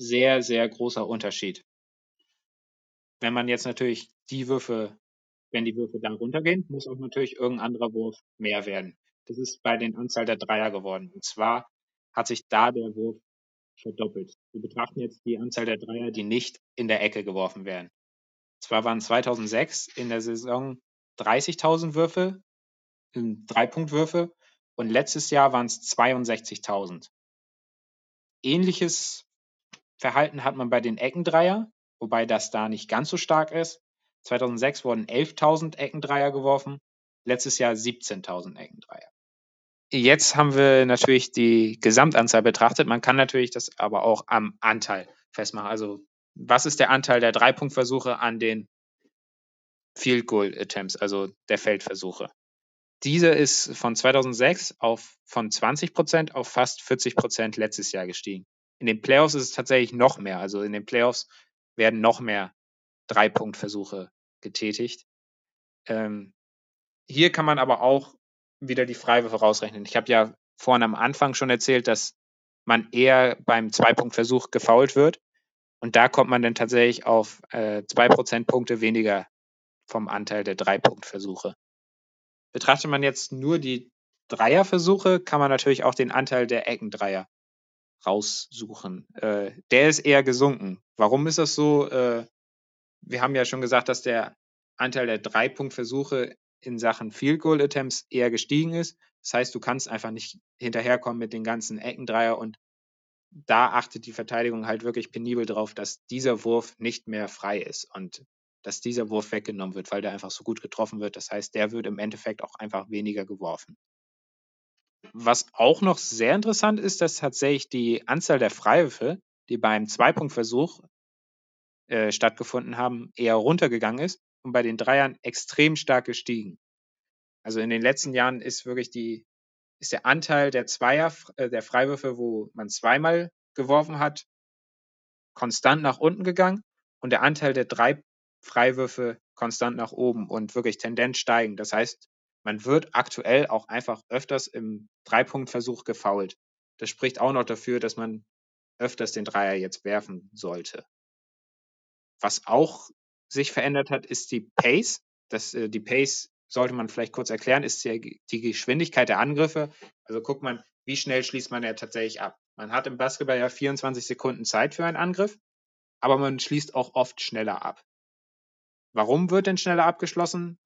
[0.07, 1.63] sehr, sehr großer Unterschied.
[3.19, 4.97] Wenn man jetzt natürlich die Würfe,
[5.51, 8.97] wenn die Würfe dann runtergehen, muss auch natürlich irgendein anderer Wurf mehr werden.
[9.25, 11.11] Das ist bei den Anzahl der Dreier geworden.
[11.13, 11.69] Und zwar
[12.13, 13.17] hat sich da der Wurf
[13.81, 14.33] verdoppelt.
[14.51, 17.89] Wir betrachten jetzt die Anzahl der Dreier, die nicht in der Ecke geworfen werden.
[18.59, 20.81] Zwar waren 2006 in der Saison
[21.19, 22.41] 30.000 Würfe,
[23.13, 24.33] Dreipunktwürfe
[24.75, 27.09] und letztes Jahr waren es 62.000.
[28.41, 29.25] Ähnliches
[30.03, 33.79] Verhalten hat man bei den Eckendreier, wobei das da nicht ganz so stark ist.
[34.25, 36.79] 2006 wurden 11.000 Eckendreier geworfen,
[37.25, 39.07] letztes Jahr 17.000 Eckendreier.
[39.93, 42.85] Jetzt haben wir natürlich die Gesamtanzahl betrachtet.
[42.85, 45.69] Man kann natürlich das aber auch am Anteil festmachen.
[45.69, 46.01] Also
[46.35, 48.67] was ist der Anteil der Dreipunktversuche an den
[49.97, 52.29] Field Goal Attempts, also der Feldversuche?
[53.03, 58.45] Diese ist von 2006 auf von 20 Prozent auf fast 40 Prozent letztes Jahr gestiegen.
[58.83, 60.39] In den Playoffs ist es tatsächlich noch mehr.
[60.39, 61.29] Also in den Playoffs
[61.77, 62.53] werden noch mehr
[63.07, 65.05] Dreipunktversuche getätigt.
[65.87, 66.33] Ähm,
[67.09, 68.13] hier kann man aber auch
[68.59, 69.85] wieder die Freiwürfe rausrechnen.
[69.85, 72.17] Ich habe ja vorhin am Anfang schon erzählt, dass
[72.65, 75.21] man eher beim Zweipunktversuch gefault wird.
[75.79, 79.27] Und da kommt man dann tatsächlich auf äh, zwei Prozentpunkte weniger
[79.87, 81.55] vom Anteil der Dreipunktversuche.
[82.51, 83.93] Betrachtet man jetzt nur die
[84.27, 87.29] Dreierversuche, kann man natürlich auch den Anteil der Eckendreier
[88.05, 89.07] raussuchen.
[89.15, 90.81] Äh, der ist eher gesunken.
[90.97, 91.89] Warum ist das so?
[91.89, 92.25] Äh,
[93.01, 94.35] wir haben ja schon gesagt, dass der
[94.77, 98.97] Anteil der Dreipunktversuche in Sachen Field Goal Attempts eher gestiegen ist.
[99.21, 102.57] Das heißt, du kannst einfach nicht hinterherkommen mit den ganzen Eckendreier und
[103.31, 107.87] da achtet die Verteidigung halt wirklich penibel drauf, dass dieser Wurf nicht mehr frei ist
[107.95, 108.23] und
[108.61, 111.15] dass dieser Wurf weggenommen wird, weil der einfach so gut getroffen wird.
[111.15, 113.77] Das heißt, der wird im Endeffekt auch einfach weniger geworfen.
[115.11, 120.79] Was auch noch sehr interessant ist, dass tatsächlich die Anzahl der Freiwürfe, die beim Zweipunktversuch
[121.87, 126.57] äh, stattgefunden haben, eher runtergegangen ist und bei den Dreiern extrem stark gestiegen.
[127.43, 129.25] Also in den letzten Jahren ist wirklich die,
[129.81, 134.25] ist der Anteil der Zweier, äh, der Freiwürfe, wo man zweimal geworfen hat,
[135.35, 136.63] konstant nach unten gegangen
[137.01, 138.01] und der Anteil der drei
[138.41, 141.55] Freiwürfe konstant nach oben und wirklich Tendenz steigen.
[141.55, 142.07] Das heißt,
[142.43, 146.37] man wird aktuell auch einfach öfters im Dreipunktversuch gefault.
[146.77, 148.25] Das spricht auch noch dafür, dass man
[148.79, 150.85] öfters den Dreier jetzt werfen sollte.
[152.19, 152.89] Was auch
[153.29, 155.01] sich verändert hat, ist die Pace.
[155.29, 159.71] Das, äh, die Pace sollte man vielleicht kurz erklären, ist die, die Geschwindigkeit der Angriffe.
[160.05, 162.37] Also guckt man, wie schnell schließt man ja tatsächlich ab.
[162.55, 165.39] Man hat im Basketball ja 24 Sekunden Zeit für einen Angriff,
[165.99, 167.83] aber man schließt auch oft schneller ab.
[168.93, 170.59] Warum wird denn schneller abgeschlossen?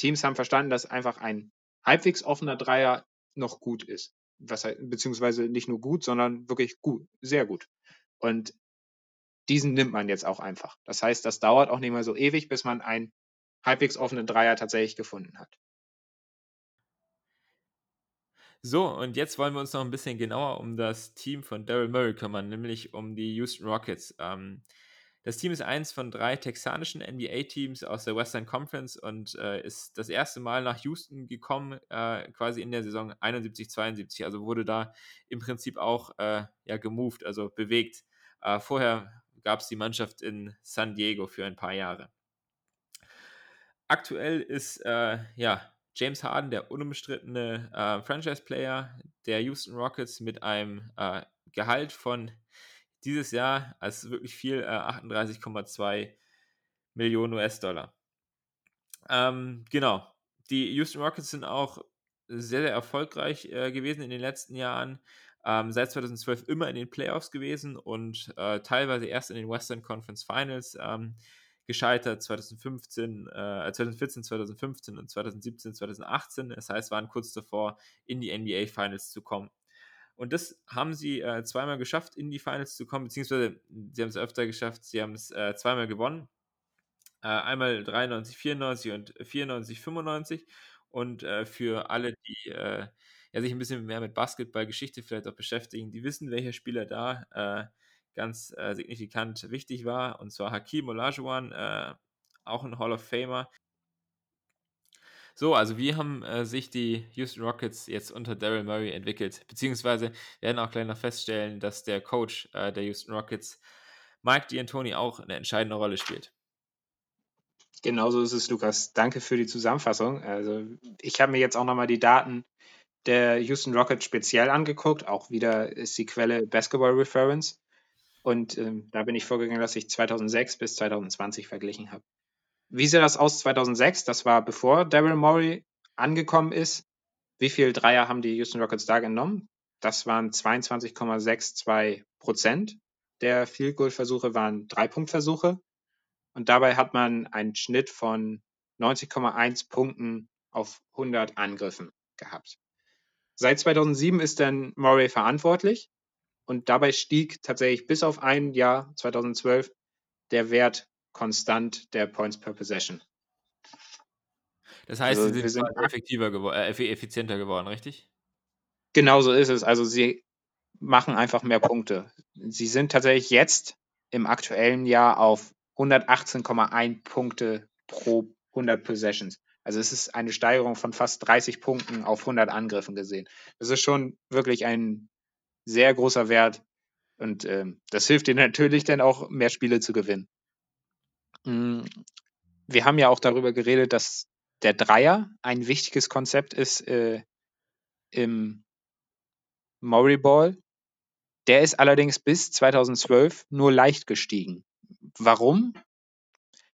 [0.00, 1.52] Teams haben verstanden, dass einfach ein
[1.84, 4.14] halbwegs offener Dreier noch gut ist.
[4.38, 7.68] Was, beziehungsweise nicht nur gut, sondern wirklich gut, sehr gut.
[8.18, 8.54] Und
[9.48, 10.76] diesen nimmt man jetzt auch einfach.
[10.84, 13.12] Das heißt, das dauert auch nicht mehr so ewig, bis man einen
[13.64, 15.54] halbwegs offenen Dreier tatsächlich gefunden hat.
[18.62, 21.88] So, und jetzt wollen wir uns noch ein bisschen genauer um das Team von Daryl
[21.88, 24.14] Murray kümmern, nämlich um die Houston Rockets.
[24.18, 24.62] Ähm,
[25.22, 29.98] das Team ist eins von drei texanischen NBA-Teams aus der Western Conference und äh, ist
[29.98, 34.24] das erste Mal nach Houston gekommen, äh, quasi in der Saison 71-72.
[34.24, 34.94] Also wurde da
[35.28, 38.04] im Prinzip auch äh, ja, gemoved, also bewegt.
[38.40, 42.10] Äh, vorher gab es die Mannschaft in San Diego für ein paar Jahre.
[43.88, 50.90] Aktuell ist äh, ja, James Harden der unumstrittene äh, Franchise-Player der Houston Rockets mit einem
[51.52, 52.30] Gehalt von
[53.04, 56.14] dieses Jahr, also wirklich viel, äh, 38,2
[56.94, 57.94] Millionen US-Dollar.
[59.08, 60.06] Ähm, genau.
[60.50, 61.78] Die Houston Rockets sind auch
[62.28, 65.00] sehr, sehr erfolgreich äh, gewesen in den letzten Jahren.
[65.44, 69.82] Ähm, seit 2012 immer in den Playoffs gewesen und äh, teilweise erst in den Western
[69.82, 71.16] Conference Finals ähm,
[71.66, 76.48] gescheitert 2015, äh, 2014, 2015 und 2017, 2018.
[76.50, 79.50] Das heißt, waren kurz davor, in die NBA Finals zu kommen.
[80.20, 84.10] Und das haben sie äh, zweimal geschafft, in die Finals zu kommen, beziehungsweise sie haben
[84.10, 86.28] es öfter geschafft, sie haben es äh, zweimal gewonnen.
[87.22, 90.46] Äh, einmal 93, 94 und 94, 95.
[90.90, 92.86] Und äh, für alle, die äh,
[93.32, 97.24] ja, sich ein bisschen mehr mit Basketballgeschichte vielleicht auch beschäftigen, die wissen, welcher Spieler da
[97.30, 97.64] äh,
[98.14, 100.20] ganz signifikant wichtig war.
[100.20, 101.54] Und zwar Hakim Olajuwon,
[102.44, 103.48] auch ein Hall of Famer,
[105.40, 109.40] so, also wie haben äh, sich die Houston Rockets jetzt unter Daryl Murray entwickelt?
[109.48, 113.58] Beziehungsweise werden auch gleich noch feststellen, dass der Coach äh, der Houston Rockets,
[114.20, 116.30] Mike D'Antoni, auch eine entscheidende Rolle spielt.
[117.82, 118.92] Genauso ist es, Lukas.
[118.92, 120.22] Danke für die Zusammenfassung.
[120.22, 120.62] Also
[121.00, 122.44] ich habe mir jetzt auch nochmal die Daten
[123.06, 125.08] der Houston Rockets speziell angeguckt.
[125.08, 127.58] Auch wieder ist die Quelle Basketball Reference.
[128.20, 132.04] Und ähm, da bin ich vorgegangen, dass ich 2006 bis 2020 verglichen habe.
[132.70, 134.04] Wie sieht das aus 2006?
[134.04, 135.64] Das war bevor Daryl Morey
[135.96, 136.84] angekommen ist.
[137.38, 139.48] Wie viel Dreier haben die Houston Rockets da genommen?
[139.80, 142.78] Das waren 22,62 Prozent
[143.20, 145.60] der Field Goal Versuche waren Dreipunktversuche.
[146.34, 148.42] Und dabei hat man einen Schnitt von
[148.80, 152.58] 90,1 Punkten auf 100 Angriffen gehabt.
[153.34, 155.90] Seit 2007 ist dann Murray verantwortlich
[156.46, 159.70] und dabei stieg tatsächlich bis auf ein Jahr, 2012,
[160.30, 163.02] der Wert konstant der Points per Possession.
[164.86, 168.10] Das heißt, also, sie sind, sind effektiver geworden, äh, effizienter geworden, richtig?
[168.92, 169.62] Genau so ist es.
[169.62, 170.24] Also sie
[170.80, 172.10] machen einfach mehr Punkte.
[172.34, 173.76] Sie sind tatsächlich jetzt
[174.10, 179.40] im aktuellen Jahr auf 118,1 Punkte pro 100 Possessions.
[179.62, 183.28] Also es ist eine Steigerung von fast 30 Punkten auf 100 Angriffen gesehen.
[183.58, 185.08] Das ist schon wirklich ein
[185.66, 186.64] sehr großer Wert
[187.18, 190.28] und ähm, das hilft dir natürlich dann auch mehr Spiele zu gewinnen.
[191.44, 191.82] Mm,
[192.66, 194.26] wir haben ja auch darüber geredet, dass
[194.62, 197.22] der Dreier ein wichtiges Konzept ist äh,
[198.10, 198.64] im
[199.80, 200.56] Murray Ball.
[201.46, 204.64] Der ist allerdings bis 2012 nur leicht gestiegen.
[205.18, 205.72] Warum?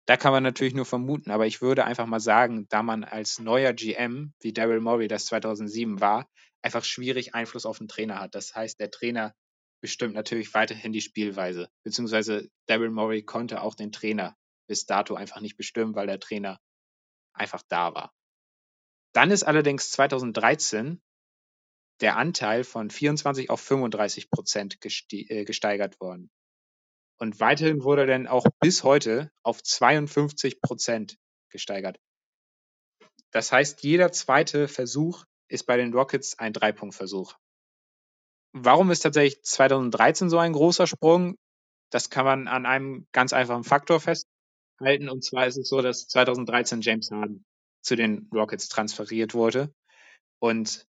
[0.05, 3.39] Da kann man natürlich nur vermuten, aber ich würde einfach mal sagen, da man als
[3.39, 6.27] neuer GM, wie Daryl Morey das 2007 war,
[6.61, 8.35] einfach schwierig Einfluss auf den Trainer hat.
[8.35, 9.33] Das heißt, der Trainer
[9.81, 14.35] bestimmt natürlich weiterhin die Spielweise, beziehungsweise Daryl Morey konnte auch den Trainer
[14.67, 16.59] bis dato einfach nicht bestimmen, weil der Trainer
[17.33, 18.13] einfach da war.
[19.13, 21.01] Dann ist allerdings 2013
[22.01, 24.77] der Anteil von 24 auf 35 Prozent
[25.11, 26.31] äh, gesteigert worden.
[27.19, 31.17] Und weiterhin wurde er dann auch bis heute auf 52 Prozent
[31.49, 31.99] gesteigert.
[33.31, 37.35] Das heißt, jeder zweite Versuch ist bei den Rockets ein Dreipunktversuch.
[38.53, 41.37] Warum ist tatsächlich 2013 so ein großer Sprung?
[41.91, 43.99] Das kann man an einem ganz einfachen Faktor
[44.83, 45.09] festhalten.
[45.09, 47.45] Und zwar ist es so, dass 2013 James Harden
[47.81, 49.73] zu den Rockets transferiert wurde.
[50.39, 50.85] Und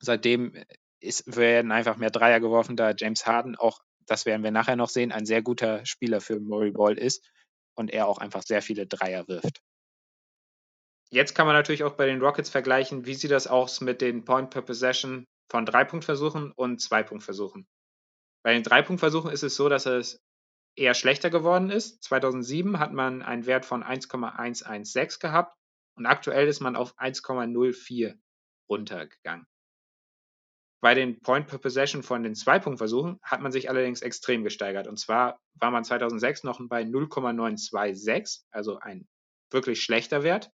[0.00, 0.54] seitdem
[1.00, 4.88] ist, werden einfach mehr Dreier geworfen, da James Harden auch das werden wir nachher noch
[4.88, 7.30] sehen, ein sehr guter Spieler für Murray Ball ist
[7.74, 9.60] und er auch einfach sehr viele Dreier wirft.
[11.10, 14.24] Jetzt kann man natürlich auch bei den Rockets vergleichen, wie sieht das aus mit den
[14.24, 17.66] Point per Possession von Drei-Punkt-Versuchen und Zwei-Punkt-Versuchen.
[18.42, 20.18] Bei den Drei-Punkt-Versuchen ist es so, dass es
[20.78, 22.02] eher schlechter geworden ist.
[22.04, 25.56] 2007 hat man einen Wert von 1,116 gehabt
[25.96, 28.18] und aktuell ist man auf 1,04
[28.70, 29.46] runtergegangen.
[30.80, 34.86] Bei den Point per Possession von den Zwei-Punkt-Versuchen hat man sich allerdings extrem gesteigert.
[34.86, 39.08] Und zwar war man 2006 noch bei 0,926, also ein
[39.50, 40.52] wirklich schlechter Wert,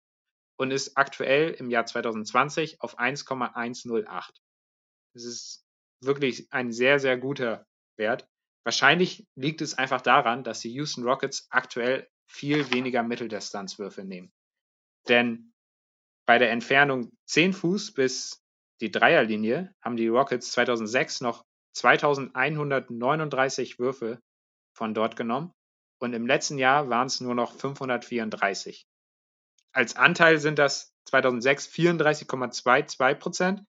[0.57, 4.41] und ist aktuell im Jahr 2020 auf 1,108.
[5.15, 5.65] Das ist
[6.01, 7.65] wirklich ein sehr, sehr guter
[7.97, 8.27] Wert.
[8.63, 14.31] Wahrscheinlich liegt es einfach daran, dass die Houston Rockets aktuell viel weniger Mitteldistanzwürfe nehmen.
[15.07, 15.53] Denn
[16.27, 18.43] bei der Entfernung 10 Fuß bis
[18.81, 24.21] die Dreierlinie haben die Rockets 2006 noch 2139 Würfe
[24.73, 25.53] von dort genommen
[25.99, 28.85] und im letzten Jahr waren es nur noch 534.
[29.71, 33.63] Als Anteil sind das 2006 34,22 Prozent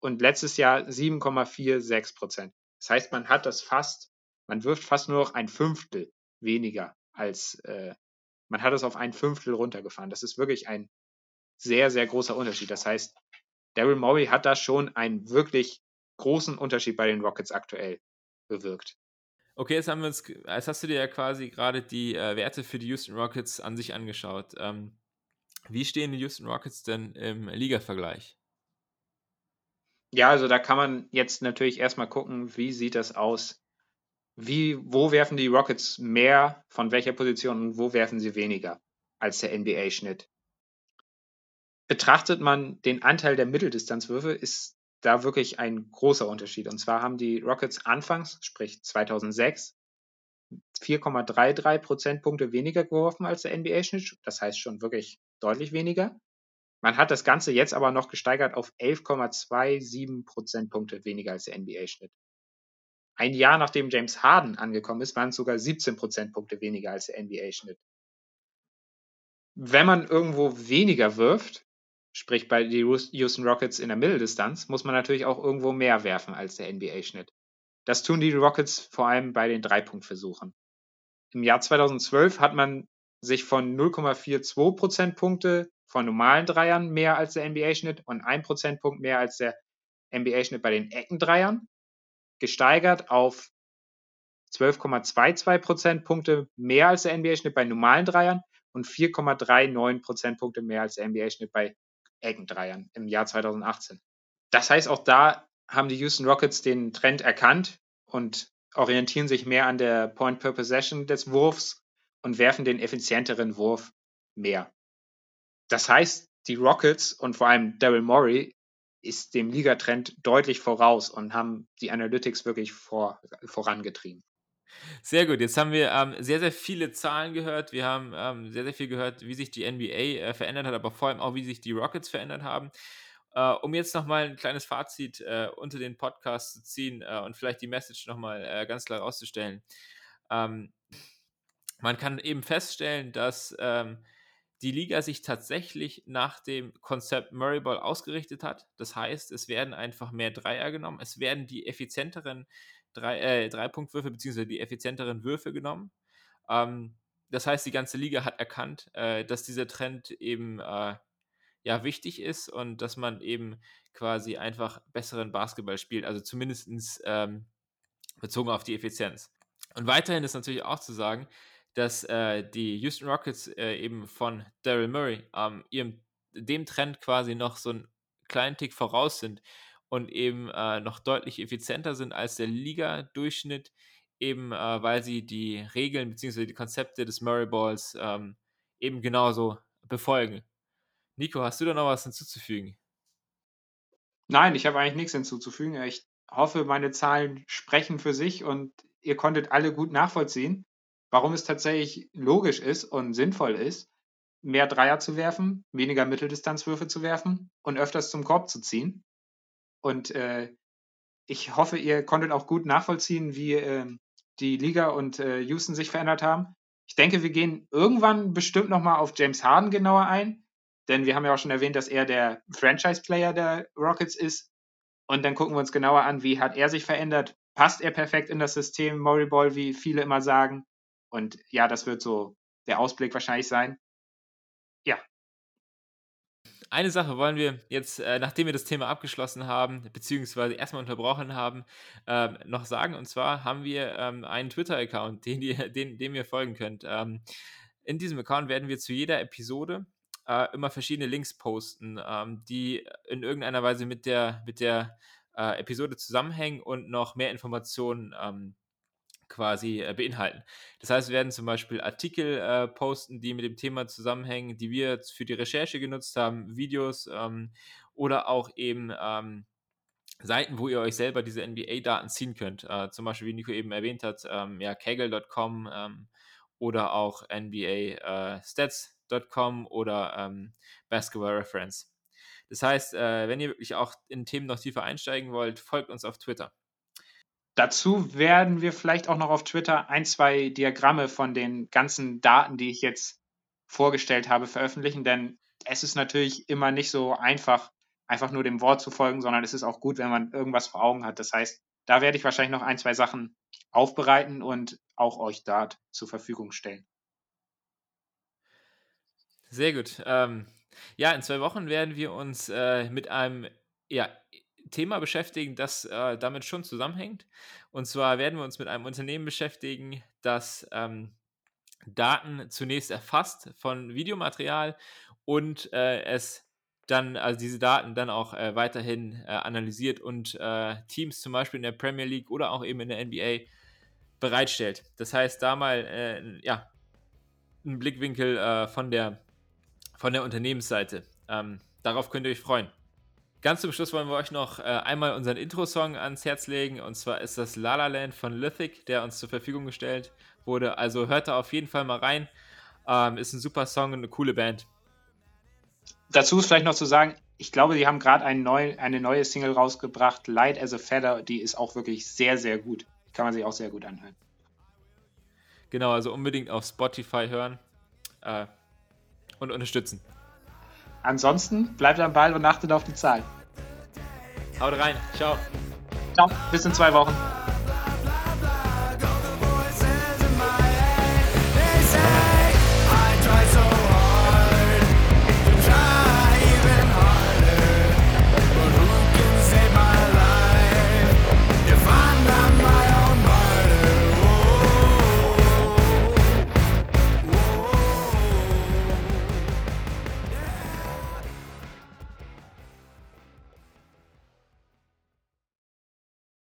[0.00, 2.54] und letztes Jahr 7,46 Prozent.
[2.80, 4.11] Das heißt, man hat das fast,
[4.46, 7.94] man wirft fast nur noch ein Fünftel weniger als, äh,
[8.48, 10.10] man hat es auf ein Fünftel runtergefahren.
[10.10, 10.90] Das ist wirklich ein
[11.56, 12.70] sehr, sehr großer Unterschied.
[12.70, 13.14] Das heißt,
[13.74, 15.82] Daryl Morey hat da schon einen wirklich
[16.18, 18.00] großen Unterschied bei den Rockets aktuell
[18.48, 18.96] bewirkt.
[19.54, 22.64] Okay, jetzt haben wir uns, jetzt hast du dir ja quasi gerade die äh, Werte
[22.64, 24.54] für die Houston Rockets an sich angeschaut.
[24.58, 24.96] Ähm,
[25.68, 28.38] wie stehen die Houston Rockets denn im Liga-Vergleich?
[30.10, 33.62] Ja, also da kann man jetzt natürlich erstmal gucken, wie sieht das aus?
[34.36, 38.80] Wie, wo werfen die Rockets mehr, von welcher Position und wo werfen sie weniger
[39.18, 40.28] als der NBA-Schnitt?
[41.92, 46.66] betrachtet man den Anteil der Mitteldistanzwürfe, ist da wirklich ein großer Unterschied.
[46.68, 49.76] Und zwar haben die Rockets anfangs, sprich 2006,
[50.80, 54.16] 4,33 Prozentpunkte weniger geworfen als der NBA-Schnitt.
[54.24, 56.18] Das heißt schon wirklich deutlich weniger.
[56.82, 62.10] Man hat das Ganze jetzt aber noch gesteigert auf 11,27 Prozentpunkte weniger als der NBA-Schnitt.
[63.22, 67.22] Ein Jahr nachdem James Harden angekommen ist, waren es sogar 17 Prozentpunkte weniger als der
[67.22, 67.78] NBA-Schnitt.
[69.54, 71.64] Wenn man irgendwo weniger wirft,
[72.12, 76.34] sprich bei den Houston Rockets in der Mitteldistanz, muss man natürlich auch irgendwo mehr werfen
[76.34, 77.32] als der NBA-Schnitt.
[77.86, 80.52] Das tun die Rockets vor allem bei den Dreipunktversuchen.
[81.32, 82.88] Im Jahr 2012 hat man
[83.20, 89.20] sich von 0,42 Prozentpunkte von normalen Dreiern mehr als der NBA-Schnitt und 1 Prozentpunkt mehr
[89.20, 89.56] als der
[90.12, 91.68] NBA-Schnitt bei den Eckendreiern
[92.42, 93.50] gesteigert auf
[94.52, 101.08] 12,22 Prozentpunkte mehr als der NBA-Schnitt bei normalen Dreiern und 4,39 Prozentpunkte mehr als der
[101.08, 101.76] NBA-Schnitt bei
[102.20, 104.00] Eckendreiern im Jahr 2018.
[104.50, 109.66] Das heißt, auch da haben die Houston Rockets den Trend erkannt und orientieren sich mehr
[109.66, 111.84] an der Point per Possession des Wurfs
[112.22, 113.92] und werfen den effizienteren Wurf
[114.34, 114.72] mehr.
[115.68, 118.56] das heißt, die Rockets und vor allem Daryl Morey
[119.02, 124.22] ist dem Ligatrend deutlich voraus und haben die Analytics wirklich vor, vorangetrieben.
[125.02, 127.72] Sehr gut, jetzt haben wir ähm, sehr, sehr viele Zahlen gehört.
[127.72, 129.84] Wir haben ähm, sehr, sehr viel gehört, wie sich die NBA
[130.20, 132.70] äh, verändert hat, aber vor allem auch, wie sich die Rockets verändert haben.
[133.34, 137.36] Äh, um jetzt nochmal ein kleines Fazit äh, unter den Podcast zu ziehen äh, und
[137.36, 139.62] vielleicht die Message nochmal äh, ganz klar rauszustellen.
[140.30, 140.72] Ähm,
[141.80, 143.98] man kann eben feststellen, dass ähm,
[144.62, 148.66] die Liga sich tatsächlich nach dem Konzept Murray Ball ausgerichtet hat.
[148.76, 152.46] Das heißt, es werden einfach mehr Dreier genommen, es werden die effizienteren
[152.92, 154.44] drei, äh, Dreipunktwürfe bzw.
[154.44, 155.90] die effizienteren Würfe genommen.
[156.48, 156.94] Ähm,
[157.30, 160.96] das heißt, die ganze Liga hat erkannt, äh, dass dieser Trend eben äh,
[161.64, 163.58] ja wichtig ist und dass man eben
[163.94, 166.68] quasi einfach besseren Basketball spielt, also zumindest
[167.04, 167.46] ähm,
[168.20, 169.32] bezogen auf die Effizienz.
[169.74, 171.26] Und weiterhin ist natürlich auch zu sagen,
[171.74, 176.02] dass äh, die Houston Rockets äh, eben von Daryl Murray ähm, ihrem,
[176.32, 177.88] dem Trend quasi noch so einen
[178.28, 179.42] kleinen Tick voraus sind
[179.88, 183.72] und eben äh, noch deutlich effizienter sind als der Liga-Durchschnitt,
[184.20, 186.46] eben äh, weil sie die Regeln bzw.
[186.46, 188.36] die Konzepte des Murray Balls ähm,
[188.80, 189.58] eben genauso
[189.88, 190.42] befolgen.
[191.16, 192.76] Nico, hast du da noch was hinzuzufügen?
[194.28, 195.82] Nein, ich habe eigentlich nichts hinzuzufügen.
[195.82, 200.64] Ich hoffe, meine Zahlen sprechen für sich und ihr konntet alle gut nachvollziehen
[201.12, 203.88] warum es tatsächlich logisch ist und sinnvoll ist,
[204.42, 209.04] mehr Dreier zu werfen, weniger Mitteldistanzwürfe zu werfen und öfters zum Korb zu ziehen.
[209.82, 210.52] Und äh,
[211.28, 213.86] ich hoffe, ihr konntet auch gut nachvollziehen, wie äh,
[214.40, 216.56] die Liga und äh, Houston sich verändert haben.
[216.88, 220.44] Ich denke, wir gehen irgendwann bestimmt nochmal auf James Harden genauer ein,
[220.88, 224.50] denn wir haben ja auch schon erwähnt, dass er der Franchise-Player der Rockets ist.
[225.06, 227.36] Und dann gucken wir uns genauer an, wie hat er sich verändert.
[227.54, 230.64] Passt er perfekt in das System Murray Ball, wie viele immer sagen?
[231.12, 232.36] Und ja, das wird so
[232.66, 233.78] der Ausblick wahrscheinlich sein.
[234.86, 234.98] Ja.
[236.70, 241.34] Eine Sache wollen wir jetzt, äh, nachdem wir das Thema abgeschlossen haben, beziehungsweise erstmal unterbrochen
[241.34, 241.64] haben,
[242.06, 242.94] äh, noch sagen.
[242.94, 245.40] Und zwar haben wir ähm, einen Twitter-Account, den,
[245.72, 246.82] den, dem ihr folgen könnt.
[246.86, 247.20] Ähm,
[247.84, 249.84] in diesem Account werden wir zu jeder Episode
[250.26, 254.98] äh, immer verschiedene Links posten, ähm, die in irgendeiner Weise mit der, mit der
[255.36, 258.54] äh, Episode zusammenhängen und noch mehr Informationen ähm,
[259.32, 260.42] quasi äh, beinhalten.
[260.80, 264.70] Das heißt, wir werden zum Beispiel Artikel äh, posten, die mit dem Thema zusammenhängen, die
[264.70, 267.52] wir für die Recherche genutzt haben, Videos ähm,
[267.94, 269.46] oder auch eben ähm,
[270.22, 272.64] Seiten, wo ihr euch selber diese NBA-Daten ziehen könnt.
[272.68, 276.08] Äh, zum Beispiel, wie Nico eben erwähnt hat, ähm, ja, kaggle.com ähm,
[276.58, 280.54] oder auch NBA-Stats.com äh, oder ähm,
[280.88, 281.92] Basketball Reference.
[282.48, 286.04] Das heißt, äh, wenn ihr wirklich auch in Themen noch tiefer einsteigen wollt, folgt uns
[286.04, 286.52] auf Twitter.
[287.54, 292.56] Dazu werden wir vielleicht auch noch auf Twitter ein, zwei Diagramme von den ganzen Daten,
[292.56, 293.20] die ich jetzt
[293.66, 297.70] vorgestellt habe, veröffentlichen, denn es ist natürlich immer nicht so einfach,
[298.06, 300.82] einfach nur dem Wort zu folgen, sondern es ist auch gut, wenn man irgendwas vor
[300.82, 301.18] Augen hat.
[301.18, 303.36] Das heißt, da werde ich wahrscheinlich noch ein, zwei Sachen
[303.70, 306.86] aufbereiten und auch euch dort zur Verfügung stellen.
[309.50, 310.02] Sehr gut.
[310.06, 310.46] Ähm,
[310.96, 313.46] ja, in zwei Wochen werden wir uns äh, mit einem
[313.88, 314.08] ja,
[314.72, 317.26] Thema beschäftigen, das äh, damit schon zusammenhängt.
[317.70, 321.12] Und zwar werden wir uns mit einem Unternehmen beschäftigen, das ähm,
[321.86, 324.76] Daten zunächst erfasst von Videomaterial
[325.24, 326.48] und äh, es
[326.86, 331.58] dann, also diese Daten dann auch äh, weiterhin äh, analysiert und äh, Teams zum Beispiel
[331.58, 333.46] in der Premier League oder auch eben in der NBA
[334.20, 334.84] bereitstellt.
[334.96, 336.68] Das heißt, da mal äh, ja,
[337.64, 339.20] ein Blickwinkel von, der,
[339.96, 341.04] von der Unternehmensseite.
[341.28, 342.68] Ähm, darauf könnt ihr euch freuen.
[343.42, 346.80] Ganz zum Schluss wollen wir euch noch äh, einmal unseren Intro-Song ans Herz legen.
[346.80, 350.12] Und zwar ist das La La Land von Lithic, der uns zur Verfügung gestellt
[350.44, 350.78] wurde.
[350.78, 352.28] Also hört da auf jeden Fall mal rein.
[352.86, 354.66] Ähm, ist ein super Song und eine coole Band.
[356.10, 359.24] Dazu ist vielleicht noch zu sagen, ich glaube, die haben gerade ein neu, eine neue
[359.24, 361.22] Single rausgebracht, Light as a Feather.
[361.22, 362.82] Die ist auch wirklich sehr, sehr gut.
[363.08, 364.14] Die kann man sich auch sehr gut anhören.
[365.70, 367.58] Genau, also unbedingt auf Spotify hören
[368.20, 368.46] äh,
[369.40, 370.00] und unterstützen.
[371.02, 373.22] Ansonsten bleibt am Ball und achtet auf die Zahl.
[374.60, 374.94] Haut rein.
[375.16, 375.36] Ciao.
[376.14, 376.30] Ciao.
[376.50, 377.12] Bis in zwei Wochen.